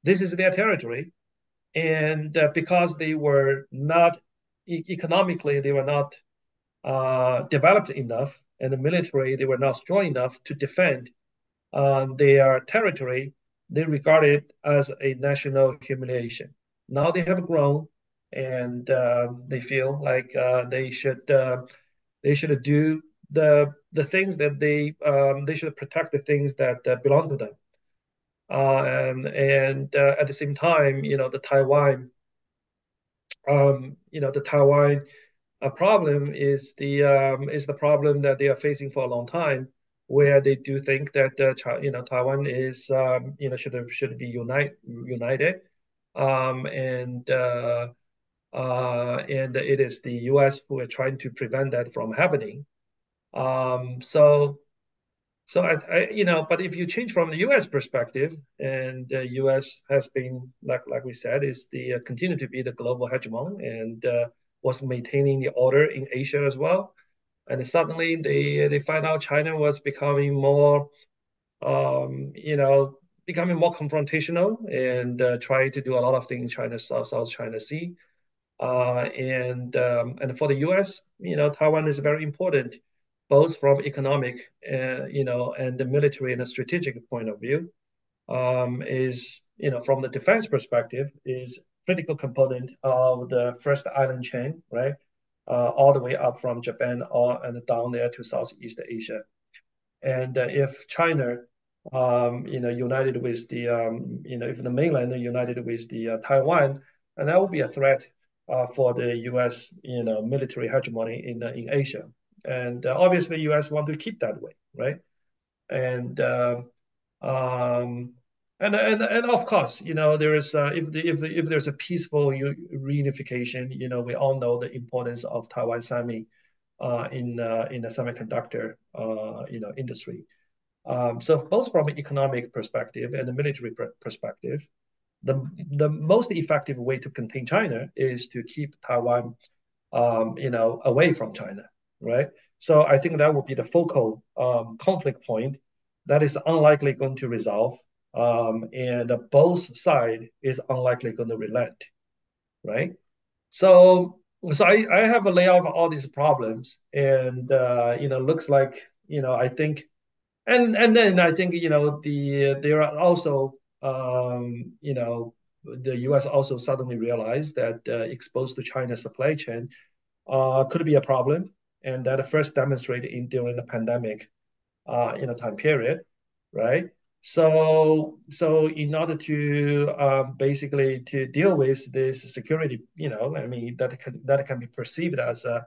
[0.03, 1.11] this is their territory.
[1.73, 4.17] And uh, because they were not
[4.67, 6.15] economically, they were not
[6.83, 11.09] uh, developed enough, and the military, they were not strong enough to defend
[11.73, 13.33] uh, their territory,
[13.69, 16.53] they regard it as a national humiliation.
[16.89, 17.87] Now they have grown,
[18.33, 21.63] and um, they feel like uh, they should uh,
[22.23, 23.01] they should do
[23.31, 27.37] the the things that they um, they should protect the things that uh, belong to
[27.37, 27.53] them.
[28.49, 32.09] Uh, and and uh, at the same time, you know, the Taiwan,
[33.47, 35.05] um, you know, the Taiwan
[35.61, 39.27] uh, problem is the um, is the problem that they are facing for a long
[39.27, 39.69] time,
[40.07, 44.17] where they do think that uh, you know Taiwan is um, you know should should
[44.17, 45.61] be unite united,
[46.15, 47.87] um, and uh,
[48.53, 50.61] uh, and it is the U.S.
[50.69, 52.65] who are trying to prevent that from happening.
[53.33, 54.59] Um, so,
[55.47, 57.65] so I, I, you know, but if you change from the U.S.
[57.67, 59.79] perspective, and the U.S.
[59.89, 63.63] has been, like like we said, is the uh, continue to be the global hegemon
[63.65, 64.25] and uh,
[64.61, 66.93] was maintaining the order in Asia as well.
[67.49, 70.89] And suddenly they they find out China was becoming more,
[71.65, 76.41] um, you know, becoming more confrontational and uh, trying to do a lot of things
[76.41, 77.93] in China South South China Sea.
[78.59, 82.75] Uh, and um, and for the U.S., you know, Taiwan is very important
[83.29, 84.35] both from economic,
[84.71, 87.71] uh, you know, and the military and a strategic point of view,
[88.29, 94.23] um, is you know from the defense perspective is critical component of the first island
[94.23, 94.93] chain, right?
[95.49, 99.21] Uh, all the way up from Japan all and down there to Southeast Asia.
[100.03, 101.37] And uh, if China,
[101.93, 106.09] um, you know, united with the, um, you know, if the mainland united with the
[106.09, 106.81] uh, Taiwan,
[107.15, 108.05] and that would be a threat
[108.49, 112.03] uh, for the U.S., you know, military hegemony in in Asia
[112.45, 113.71] and uh, obviously U.S.
[113.71, 114.97] want to keep that way, right?
[115.69, 116.61] And uh,
[117.21, 118.13] um,
[118.59, 121.45] and and and of course, you know, there is uh, if the, if the, if
[121.45, 126.25] there's a peaceful reunification, you know, we all know the importance of Taiwan Semi
[126.79, 130.23] uh, in uh, in the semiconductor uh, you know industry.
[130.85, 133.71] Um, so both from an economic perspective and a military
[134.01, 134.65] perspective,
[135.23, 139.35] the the most effective way to contain China is to keep Taiwan,
[139.93, 141.63] um, you know, away from China
[142.01, 142.29] right?
[142.59, 145.57] So I think that would be the focal um, conflict point
[146.07, 147.73] that is unlikely going to resolve,
[148.15, 151.83] um, and both side is unlikely going to relent.
[152.63, 152.93] right?
[153.49, 154.19] So
[154.53, 158.49] so I, I have a layout of all these problems, and uh, you know, looks
[158.49, 159.83] like you know, I think,
[160.47, 165.33] and and then I think you know the there are also um, you know
[165.63, 166.25] the U.S.
[166.25, 169.69] also suddenly realized that uh, exposed to China's supply chain
[170.27, 171.53] uh, could be a problem,
[171.83, 174.29] and that first demonstrated in during the pandemic
[174.87, 175.99] uh, in a time period,
[176.53, 176.89] right?
[177.21, 183.47] So, so in order to um, basically to deal with this security, you know, I
[183.47, 185.65] mean that can that can be perceived as a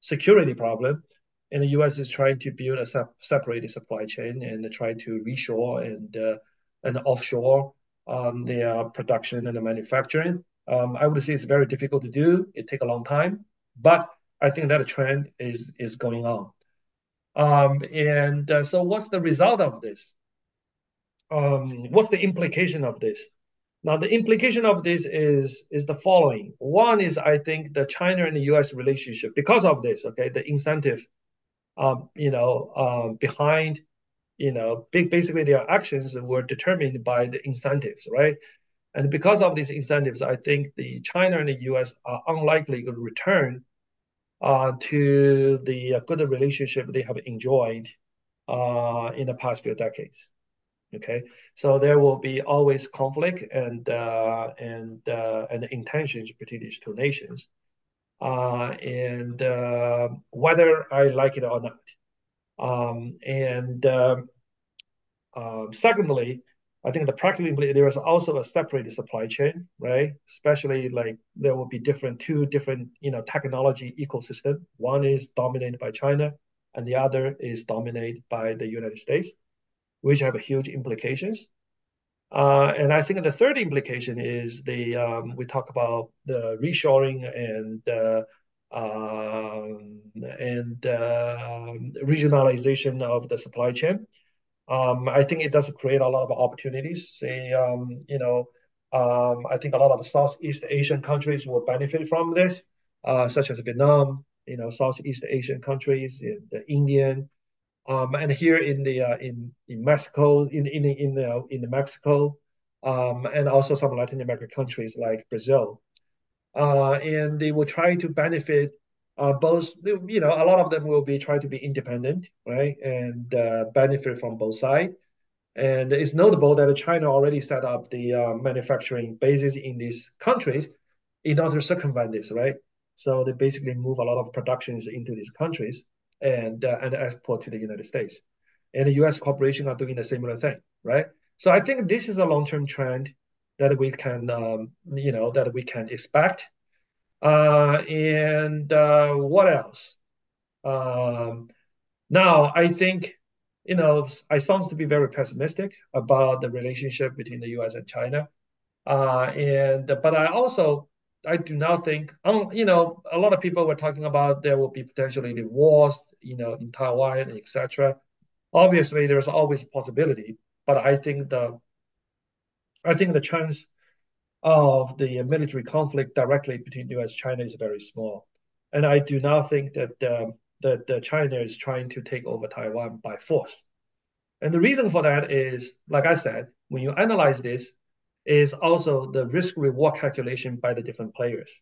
[0.00, 1.02] security problem,
[1.50, 1.98] and the U.S.
[1.98, 6.36] is trying to build a sep- separated supply chain and try to reshore and uh,
[6.84, 7.74] and offshore
[8.08, 10.44] um, their production and the manufacturing.
[10.68, 12.46] Um, I would say it's very difficult to do.
[12.54, 13.44] It take a long time,
[13.78, 14.08] but
[14.42, 16.50] I think that trend is is going on.
[17.36, 20.12] Um, and uh, so, what's the result of this?
[21.30, 23.24] Um, what's the implication of this?
[23.84, 26.54] Now, the implication of this is is the following.
[26.58, 28.74] One is, I think, the China and the U.S.
[28.74, 30.04] relationship because of this.
[30.04, 31.06] Okay, the incentive,
[31.78, 33.80] um, you know, um, behind,
[34.38, 38.36] you know, big basically their actions were determined by the incentives, right?
[38.94, 41.94] And because of these incentives, I think the China and the U.S.
[42.04, 43.64] are unlikely to return
[44.42, 47.88] to the good relationship they have enjoyed
[48.48, 50.30] uh, in the past few decades.
[50.94, 51.22] Okay,
[51.54, 56.94] so there will be always conflict and uh, and uh, and intentions between these two
[56.94, 57.48] nations,
[58.20, 61.78] uh, and uh, whether I like it or not.
[62.58, 64.28] Um, and um,
[65.34, 66.42] um, secondly,
[66.84, 70.12] I think the practically there is also a separated supply chain, right?
[70.28, 74.62] Especially like there will be different two different you know technology ecosystem.
[74.78, 76.32] One is dominated by China,
[76.74, 79.30] and the other is dominated by the United States
[80.02, 81.48] which have huge implications.
[82.30, 87.28] Uh, and I think the third implication is the um, we talk about the reshoring
[87.28, 88.22] and uh,
[88.72, 91.74] um, and uh,
[92.04, 94.06] regionalization of the supply chain.
[94.72, 97.10] Um, I think it does create a lot of opportunities.
[97.10, 98.46] Say, um, you know,
[98.92, 102.62] um, I think a lot of Southeast Asian countries will benefit from this,
[103.04, 106.20] uh, such as Vietnam, you know, Southeast Asian countries,
[106.50, 107.28] the Indian,
[107.88, 111.68] um, and here in the uh, in in Mexico, in in in the in the
[111.68, 112.38] Mexico,
[112.82, 115.82] um, and also some Latin American countries like Brazil,
[116.56, 118.72] uh, and they will try to benefit
[119.18, 119.72] uh, both.
[119.84, 123.64] You know, a lot of them will be trying to be independent, right, and uh,
[123.74, 124.94] benefit from both sides.
[125.54, 130.70] And it's notable that China already set up the uh, manufacturing bases in these countries
[131.24, 132.54] in order to circumvent this, right?
[132.94, 135.84] So they basically move a lot of productions into these countries
[136.20, 138.20] and uh, and export to the United States.
[138.74, 139.18] And the U.S.
[139.18, 141.06] corporations are doing the similar thing, right?
[141.36, 143.12] So I think this is a long-term trend
[143.58, 146.46] that we can, um, you know, that we can expect.
[147.22, 149.96] Uh, and uh, what else?
[150.64, 151.48] Um,
[152.10, 153.14] now I think,
[153.64, 157.74] you know, I sounds to be very pessimistic about the relationship between the U.S.
[157.74, 158.28] and China.
[158.86, 160.88] Uh, and but I also
[161.26, 164.58] I do not think, um, you know, a lot of people were talking about there
[164.58, 167.96] will be potentially the wars, you know, in Taiwan, etc.
[168.52, 171.58] Obviously, there's always a possibility, but I think the,
[172.84, 173.68] I think the chance
[174.42, 177.12] of the military conflict directly between U.S.
[177.12, 178.26] And China is very small,
[178.72, 183.00] and I do not think that um, that China is trying to take over Taiwan
[183.02, 183.62] by force.
[184.40, 187.72] And the reason for that is, like I said, when you analyze this,
[188.24, 191.60] is also the risk reward calculation by the different players.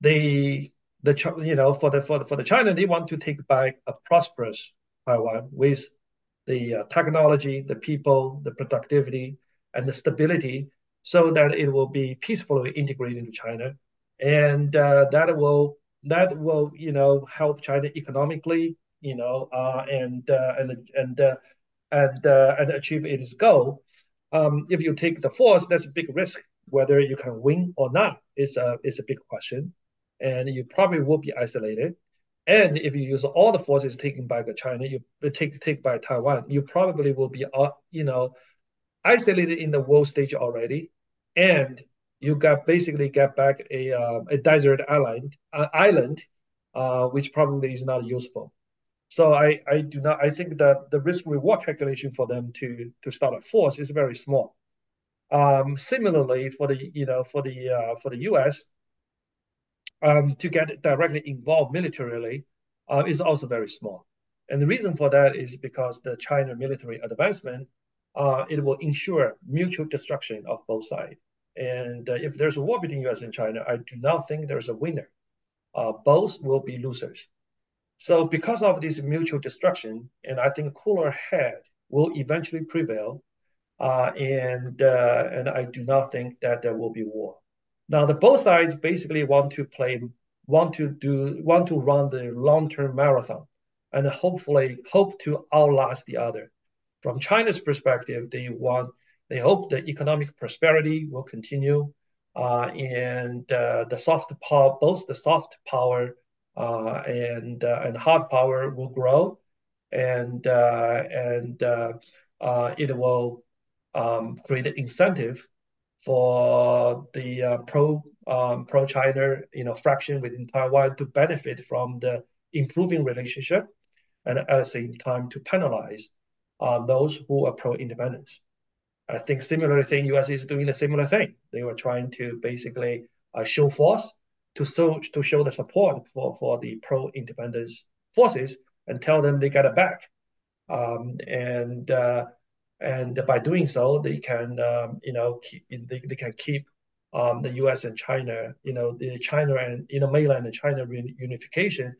[0.00, 0.72] They
[1.02, 1.14] the
[1.44, 3.92] you know for the for the, for the China they want to take back a
[4.04, 4.72] prosperous
[5.06, 5.88] Taiwan with
[6.46, 9.36] the uh, technology, the people, the productivity,
[9.74, 10.68] and the stability,
[11.10, 13.66] so that it will be peacefully integrated into China,
[14.20, 20.28] and uh, that will that will you know help China economically, you know, uh, and
[20.30, 21.36] uh, and and uh,
[21.92, 23.82] and uh, and achieve its goal
[24.32, 26.40] um, if you take the force, that's a big risk.
[26.70, 29.72] Whether you can win or not is a is a big question,
[30.20, 31.94] and you probably will be isolated.
[32.46, 35.00] And if you use all the forces taken by China, you
[35.30, 38.34] take take by Taiwan, you probably will be uh, you know
[39.04, 40.90] isolated in the world stage already,
[41.38, 41.80] and
[42.18, 46.22] you got basically get back a uh, a desert island uh, island,
[46.74, 48.52] uh, which probably is not useful.
[49.08, 52.90] So I, I do not I think that the risk reward calculation for them to
[53.02, 54.56] to start a force is very small.
[55.30, 58.64] Um, similarly, for the you know for the uh, for the U.S.
[60.02, 62.44] Um, to get directly involved militarily
[62.88, 64.06] uh, is also very small,
[64.48, 67.68] and the reason for that is because the China military advancement
[68.18, 71.20] uh, it will ensure mutual destruction of both sides,
[71.58, 73.22] And uh, if there's a war between U.S.
[73.22, 75.10] and China, I do not think there's a winner.
[75.74, 77.26] Uh, both will be losers.
[77.98, 83.24] So because of this mutual destruction, and I think cooler head will eventually prevail,
[83.80, 87.36] uh, and uh, and I do not think that there will be war.
[87.88, 90.00] Now the both sides basically want to play,
[90.46, 93.46] want to do, want to run the long-term marathon,
[93.92, 96.52] and hopefully hope to outlast the other.
[97.02, 98.90] From China's perspective, they want,
[99.28, 101.92] they hope that economic prosperity will continue,
[102.36, 106.16] uh, and uh, the soft power, both the soft power
[106.56, 109.38] uh, and uh, and hard power will grow,
[109.92, 111.62] and and
[112.78, 113.44] it will
[113.94, 115.46] um, create an incentive
[116.04, 121.98] for the uh, pro um, pro China you know fraction within Taiwan to benefit from
[121.98, 122.22] the
[122.52, 123.66] improving relationship,
[124.24, 126.10] and at the same time to penalize
[126.60, 128.40] uh, those who are pro independence.
[129.08, 130.28] I think similar thing U.S.
[130.28, 131.34] is doing the similar thing.
[131.52, 133.04] They were trying to basically
[133.34, 134.12] uh, show force
[134.56, 139.38] to show to show the support for for the pro independence forces and tell them
[139.38, 140.10] they got it back.
[140.68, 142.26] Um, and uh,
[142.80, 146.66] and by doing so, they can um, you know keep, they, they can keep
[147.12, 147.84] um, the U.S.
[147.84, 151.96] and China, you know, the China and you know mainland and China unification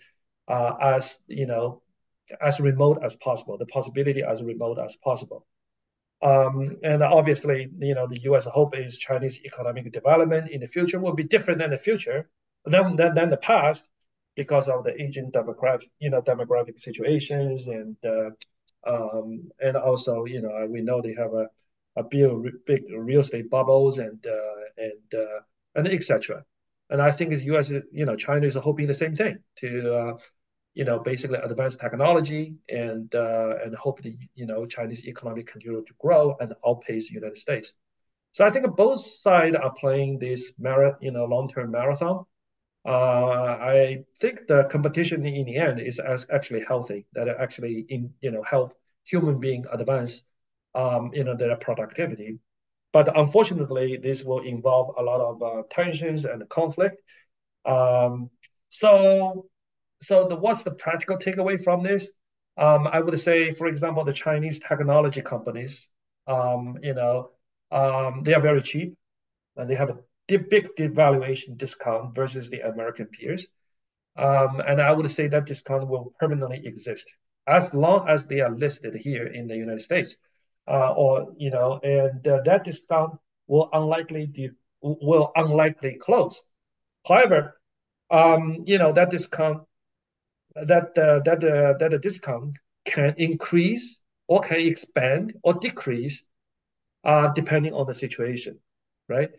[0.49, 1.83] uh, as you know
[2.43, 5.47] as remote as possible, the possibility as remote as possible.
[6.21, 8.45] Um, and obviously, you know, the U.S.
[8.45, 12.29] hope is Chinese economic development in the future will be different than the future
[12.65, 13.87] than than, than the past
[14.35, 18.31] because of the aging demographic, you know, demographic situations and uh,
[18.87, 21.49] um, and also, you know, we know they have a,
[21.97, 22.31] a big,
[22.67, 25.41] big real estate bubbles and uh, and uh,
[25.75, 26.45] and etc.
[26.91, 27.71] And I think the U.S.
[27.71, 30.19] you know China is hoping the same thing to uh,
[30.79, 35.85] you know basically advanced technology and uh, and hope the you know Chinese economy continue
[35.85, 37.75] to grow and outpace the United States.
[38.33, 42.25] So I think both sides are playing this mar- you know long term marathon.
[42.87, 46.01] Uh, I think the competition in the end is
[46.39, 47.07] actually healthy.
[47.15, 48.73] That actually in you know help
[49.05, 50.23] human being advance,
[50.75, 52.39] um, you know their productivity.
[52.93, 56.97] But unfortunately, this will involve a lot of uh, tensions and conflict.
[57.67, 58.31] Um,
[58.71, 59.47] so,
[60.01, 62.11] so the what's the practical takeaway from this?
[62.57, 65.89] Um, I would say, for example, the Chinese technology companies,
[66.27, 67.31] um, you know,
[67.71, 68.97] um, they are very cheap,
[69.57, 73.47] and they have a big devaluation discount versus the American peers.
[74.17, 77.13] Um, and I would say that discount will permanently exist
[77.47, 80.17] as long as they are listed here in the United States.
[80.67, 86.45] Uh, or you know, and uh, that discount will unlikely will unlikely close.
[87.07, 87.59] However,
[88.11, 89.63] um, you know that discount
[90.55, 96.25] that uh, that uh, that the discount can increase or can expand or decrease
[97.05, 98.59] uh, depending on the situation,
[99.09, 99.31] right?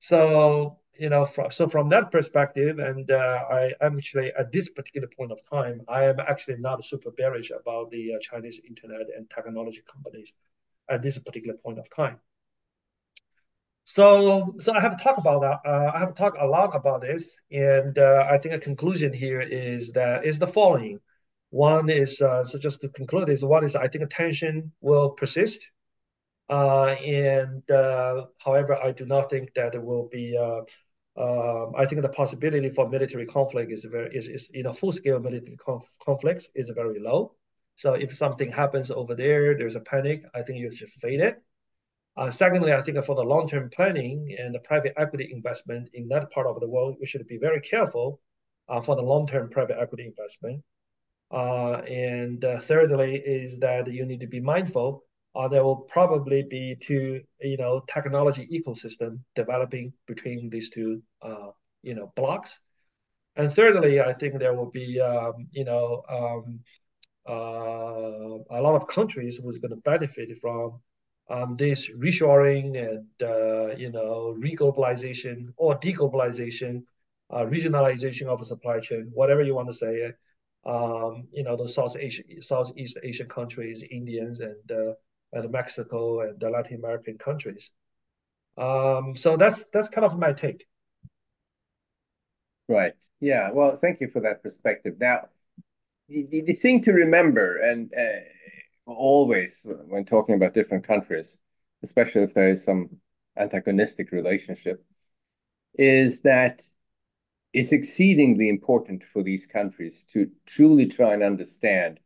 [0.00, 4.68] So you know, from, so from that perspective, and uh, I am actually at this
[4.68, 9.06] particular point of time, I am actually not super bearish about the uh, Chinese internet
[9.16, 10.34] and technology companies
[10.88, 12.18] at this particular point of time.
[13.88, 15.58] So, so I have talked about that.
[15.66, 19.40] Uh, I have talked a lot about this, and uh, I think a conclusion here
[19.40, 21.00] is that is the following.
[21.50, 25.60] One is uh, so just to conclude is one is I think tension will persist
[26.50, 30.36] uh, and uh, however, I do not think that it will be.
[30.36, 30.62] Uh,
[31.20, 34.92] um, I think the possibility for military conflict is very is, is you know full
[34.92, 37.34] scale military conf conflicts is very low.
[37.76, 40.24] So if something happens over there, there's a panic.
[40.34, 41.42] I think you should fade it.
[42.18, 46.30] Uh, secondly, I think for the long-term planning and the private equity investment in that
[46.30, 48.20] part of the world, we should be very careful
[48.68, 50.64] uh, for the long-term private equity investment.
[51.30, 55.04] Uh, and thirdly, is that you need to be mindful
[55.46, 61.00] there will probably be two, you know, technology ecosystem developing between these two,
[61.82, 62.58] you know, blocks.
[63.36, 66.58] And thirdly, I think there will be, um, you know, um,
[68.50, 70.80] a lot of countries who's going to benefit from
[71.30, 76.82] um, this reshoring and, uh, you know, reglobalization or deglobalization,
[77.30, 80.18] uh, regionalization of a supply chain, whatever you want to say it.
[80.66, 84.92] Um, you know, the South Asia, Southeast Asian countries, Indians, and uh,
[85.32, 87.70] and Mexico and the Latin American countries.
[88.56, 90.66] Um, so that's that's kind of my take.
[92.68, 92.94] Right.
[93.20, 93.50] Yeah.
[93.52, 94.96] Well, thank you for that perspective.
[95.00, 95.28] Now,
[96.08, 98.20] the, the, thing to remember, and uh,
[98.94, 101.38] always when talking about different countries,
[101.82, 102.98] especially if there is some
[103.36, 104.84] antagonistic relationship,
[105.74, 106.62] is that
[107.52, 112.00] it's exceedingly important for these countries to truly try and understand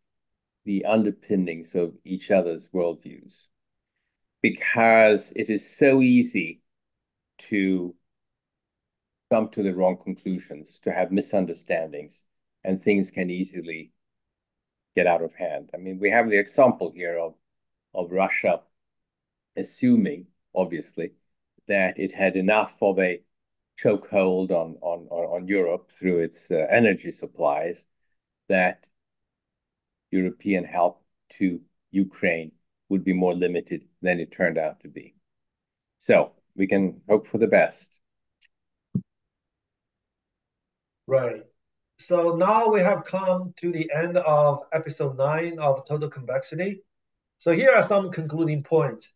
[0.65, 3.47] the underpinnings of each other's worldviews.
[4.41, 6.63] Because it is so easy
[7.51, 7.95] to
[9.31, 12.25] come to the wrong conclusions, to have misunderstandings,
[12.65, 13.93] and things can easily
[14.97, 15.71] get out of hand.
[15.75, 17.35] I mean, we have the example here of
[17.95, 18.63] of Russia
[19.57, 21.13] assuming, obviously,
[21.69, 23.23] that it had enough of a
[23.83, 27.85] chokehold on on on Europe through its uh, energy supplies
[28.49, 28.89] that
[30.11, 31.03] European help
[31.39, 32.53] to Ukraine
[32.89, 35.15] would be more limited than it turned out to be.
[35.99, 38.01] So we can hope for the best.
[41.07, 41.52] Right.
[42.03, 46.81] So now we have come to the end of episode nine of Total Convexity.
[47.39, 49.09] So here are some concluding points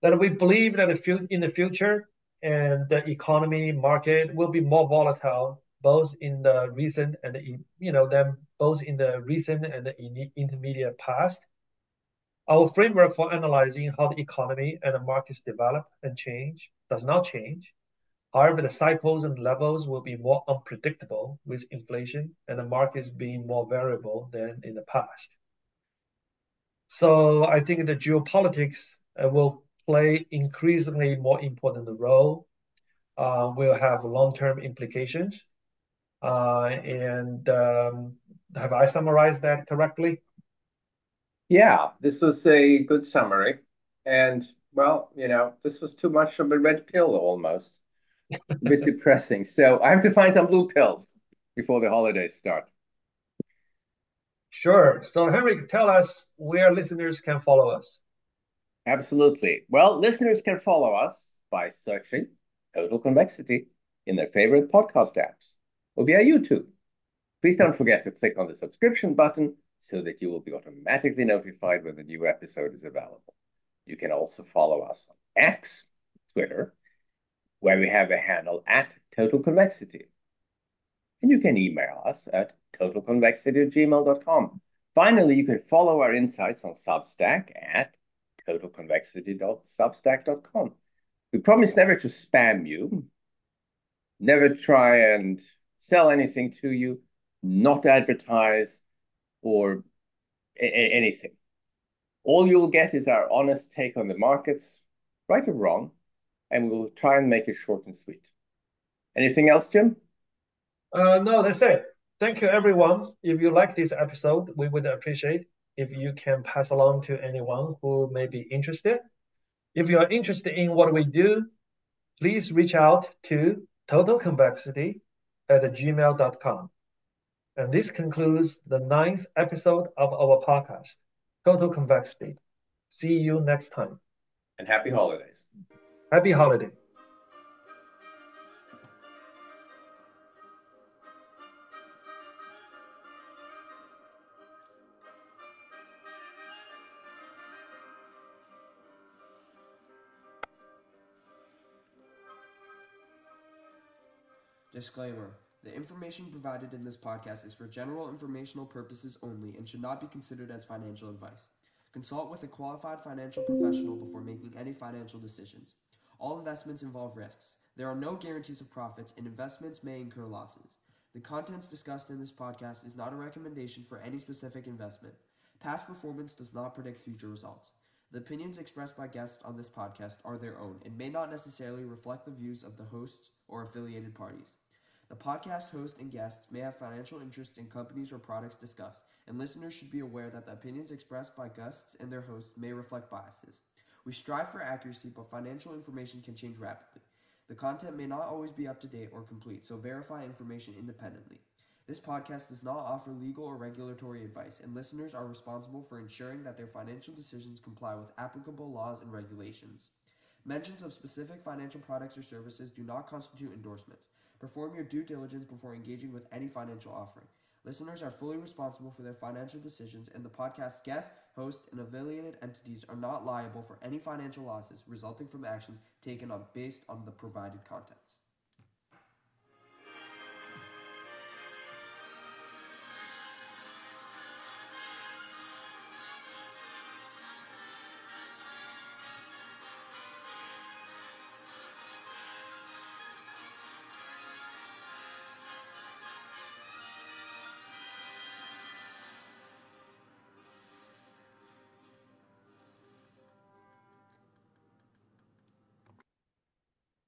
[0.00, 0.90] that we believe that
[1.30, 2.08] in the future
[2.40, 7.36] and the economy market will be more volatile both in the recent and
[7.78, 11.44] you know them both in the recent and the intermediate past.
[12.46, 17.24] Our framework for analyzing how the economy and the markets develop and change does not
[17.24, 17.74] change.
[18.34, 23.46] However, the cycles and levels will be more unpredictable with inflation and the markets being
[23.46, 25.28] more variable than in the past.
[26.88, 32.48] So I think the geopolitics uh, will play increasingly more important role.
[33.16, 35.40] Uh, will have long-term implications.
[36.20, 38.16] Uh, and um,
[38.56, 40.22] have I summarized that correctly?
[41.48, 43.60] Yeah, this was a good summary.
[44.04, 47.78] And well, you know, this was too much of a red pill almost
[48.50, 49.44] a bit depressing.
[49.44, 51.10] So I have to find some blue pills
[51.56, 52.64] before the holidays start.
[54.50, 55.04] Sure.
[55.12, 58.00] So, Henrik, tell us where listeners can follow us.
[58.86, 59.62] Absolutely.
[59.68, 62.28] Well, listeners can follow us by searching
[62.74, 63.66] Total Convexity
[64.06, 65.54] in their favorite podcast apps
[65.96, 66.66] or via YouTube.
[67.42, 71.24] Please don't forget to click on the subscription button so that you will be automatically
[71.24, 73.34] notified when the new episode is available.
[73.86, 75.84] You can also follow us on X,
[76.32, 76.74] Twitter,
[77.64, 80.10] where we have a handle at total convexity.
[81.22, 84.60] And you can email us at totalconvexity@gmail.com.
[84.94, 87.96] Finally, you can follow our insights on Substack at
[88.46, 90.74] totalconvexity.substack.com.
[91.32, 93.06] We promise never to spam you,
[94.20, 95.40] never try and
[95.78, 97.00] sell anything to you,
[97.42, 98.82] not advertise
[99.40, 99.84] or
[100.60, 101.32] anything.
[102.24, 104.82] All you'll get is our honest take on the markets,
[105.28, 105.92] right or wrong,
[106.50, 108.22] and we will try and make it short and sweet.
[109.16, 109.96] Anything else, Jim?
[110.92, 111.84] Uh, no, that's it.
[112.20, 113.12] Thank you, everyone.
[113.22, 117.74] If you like this episode, we would appreciate if you can pass along to anyone
[117.82, 118.98] who may be interested.
[119.74, 121.46] If you are interested in what we do,
[122.20, 125.00] please reach out to totalconvexity
[125.48, 126.70] at gmail.com.
[127.56, 130.94] And this concludes the ninth episode of our podcast,
[131.44, 132.36] Total Convexity.
[132.88, 134.00] See you next time.
[134.58, 135.44] And happy holidays.
[136.14, 136.70] Happy holiday.
[154.72, 155.32] Disclaimer
[155.64, 160.00] The information provided in this podcast is for general informational purposes only and should not
[160.00, 161.50] be considered as financial advice.
[161.92, 165.74] Consult with a qualified financial professional before making any financial decisions.
[166.18, 167.56] All investments involve risks.
[167.76, 170.74] There are no guarantees of profits, and investments may incur losses.
[171.14, 175.14] The contents discussed in this podcast is not a recommendation for any specific investment.
[175.60, 177.72] Past performance does not predict future results.
[178.10, 181.84] The opinions expressed by guests on this podcast are their own and may not necessarily
[181.84, 184.56] reflect the views of the hosts or affiliated parties.
[185.08, 189.38] The podcast host and guests may have financial interests in companies or products discussed, and
[189.38, 193.10] listeners should be aware that the opinions expressed by guests and their hosts may reflect
[193.10, 193.62] biases.
[194.04, 197.02] We strive for accuracy, but financial information can change rapidly.
[197.48, 201.40] The content may not always be up to date or complete, so verify information independently.
[201.86, 206.42] This podcast does not offer legal or regulatory advice, and listeners are responsible for ensuring
[206.44, 209.90] that their financial decisions comply with applicable laws and regulations.
[210.46, 214.04] Mentions of specific financial products or services do not constitute endorsements.
[214.38, 217.26] Perform your due diligence before engaging with any financial offering.
[217.64, 222.36] Listeners are fully responsible for their financial decisions, and the podcast's guests, hosts, and affiliated
[222.42, 227.06] entities are not liable for any financial losses resulting from actions taken on based on
[227.06, 228.20] the provided contents.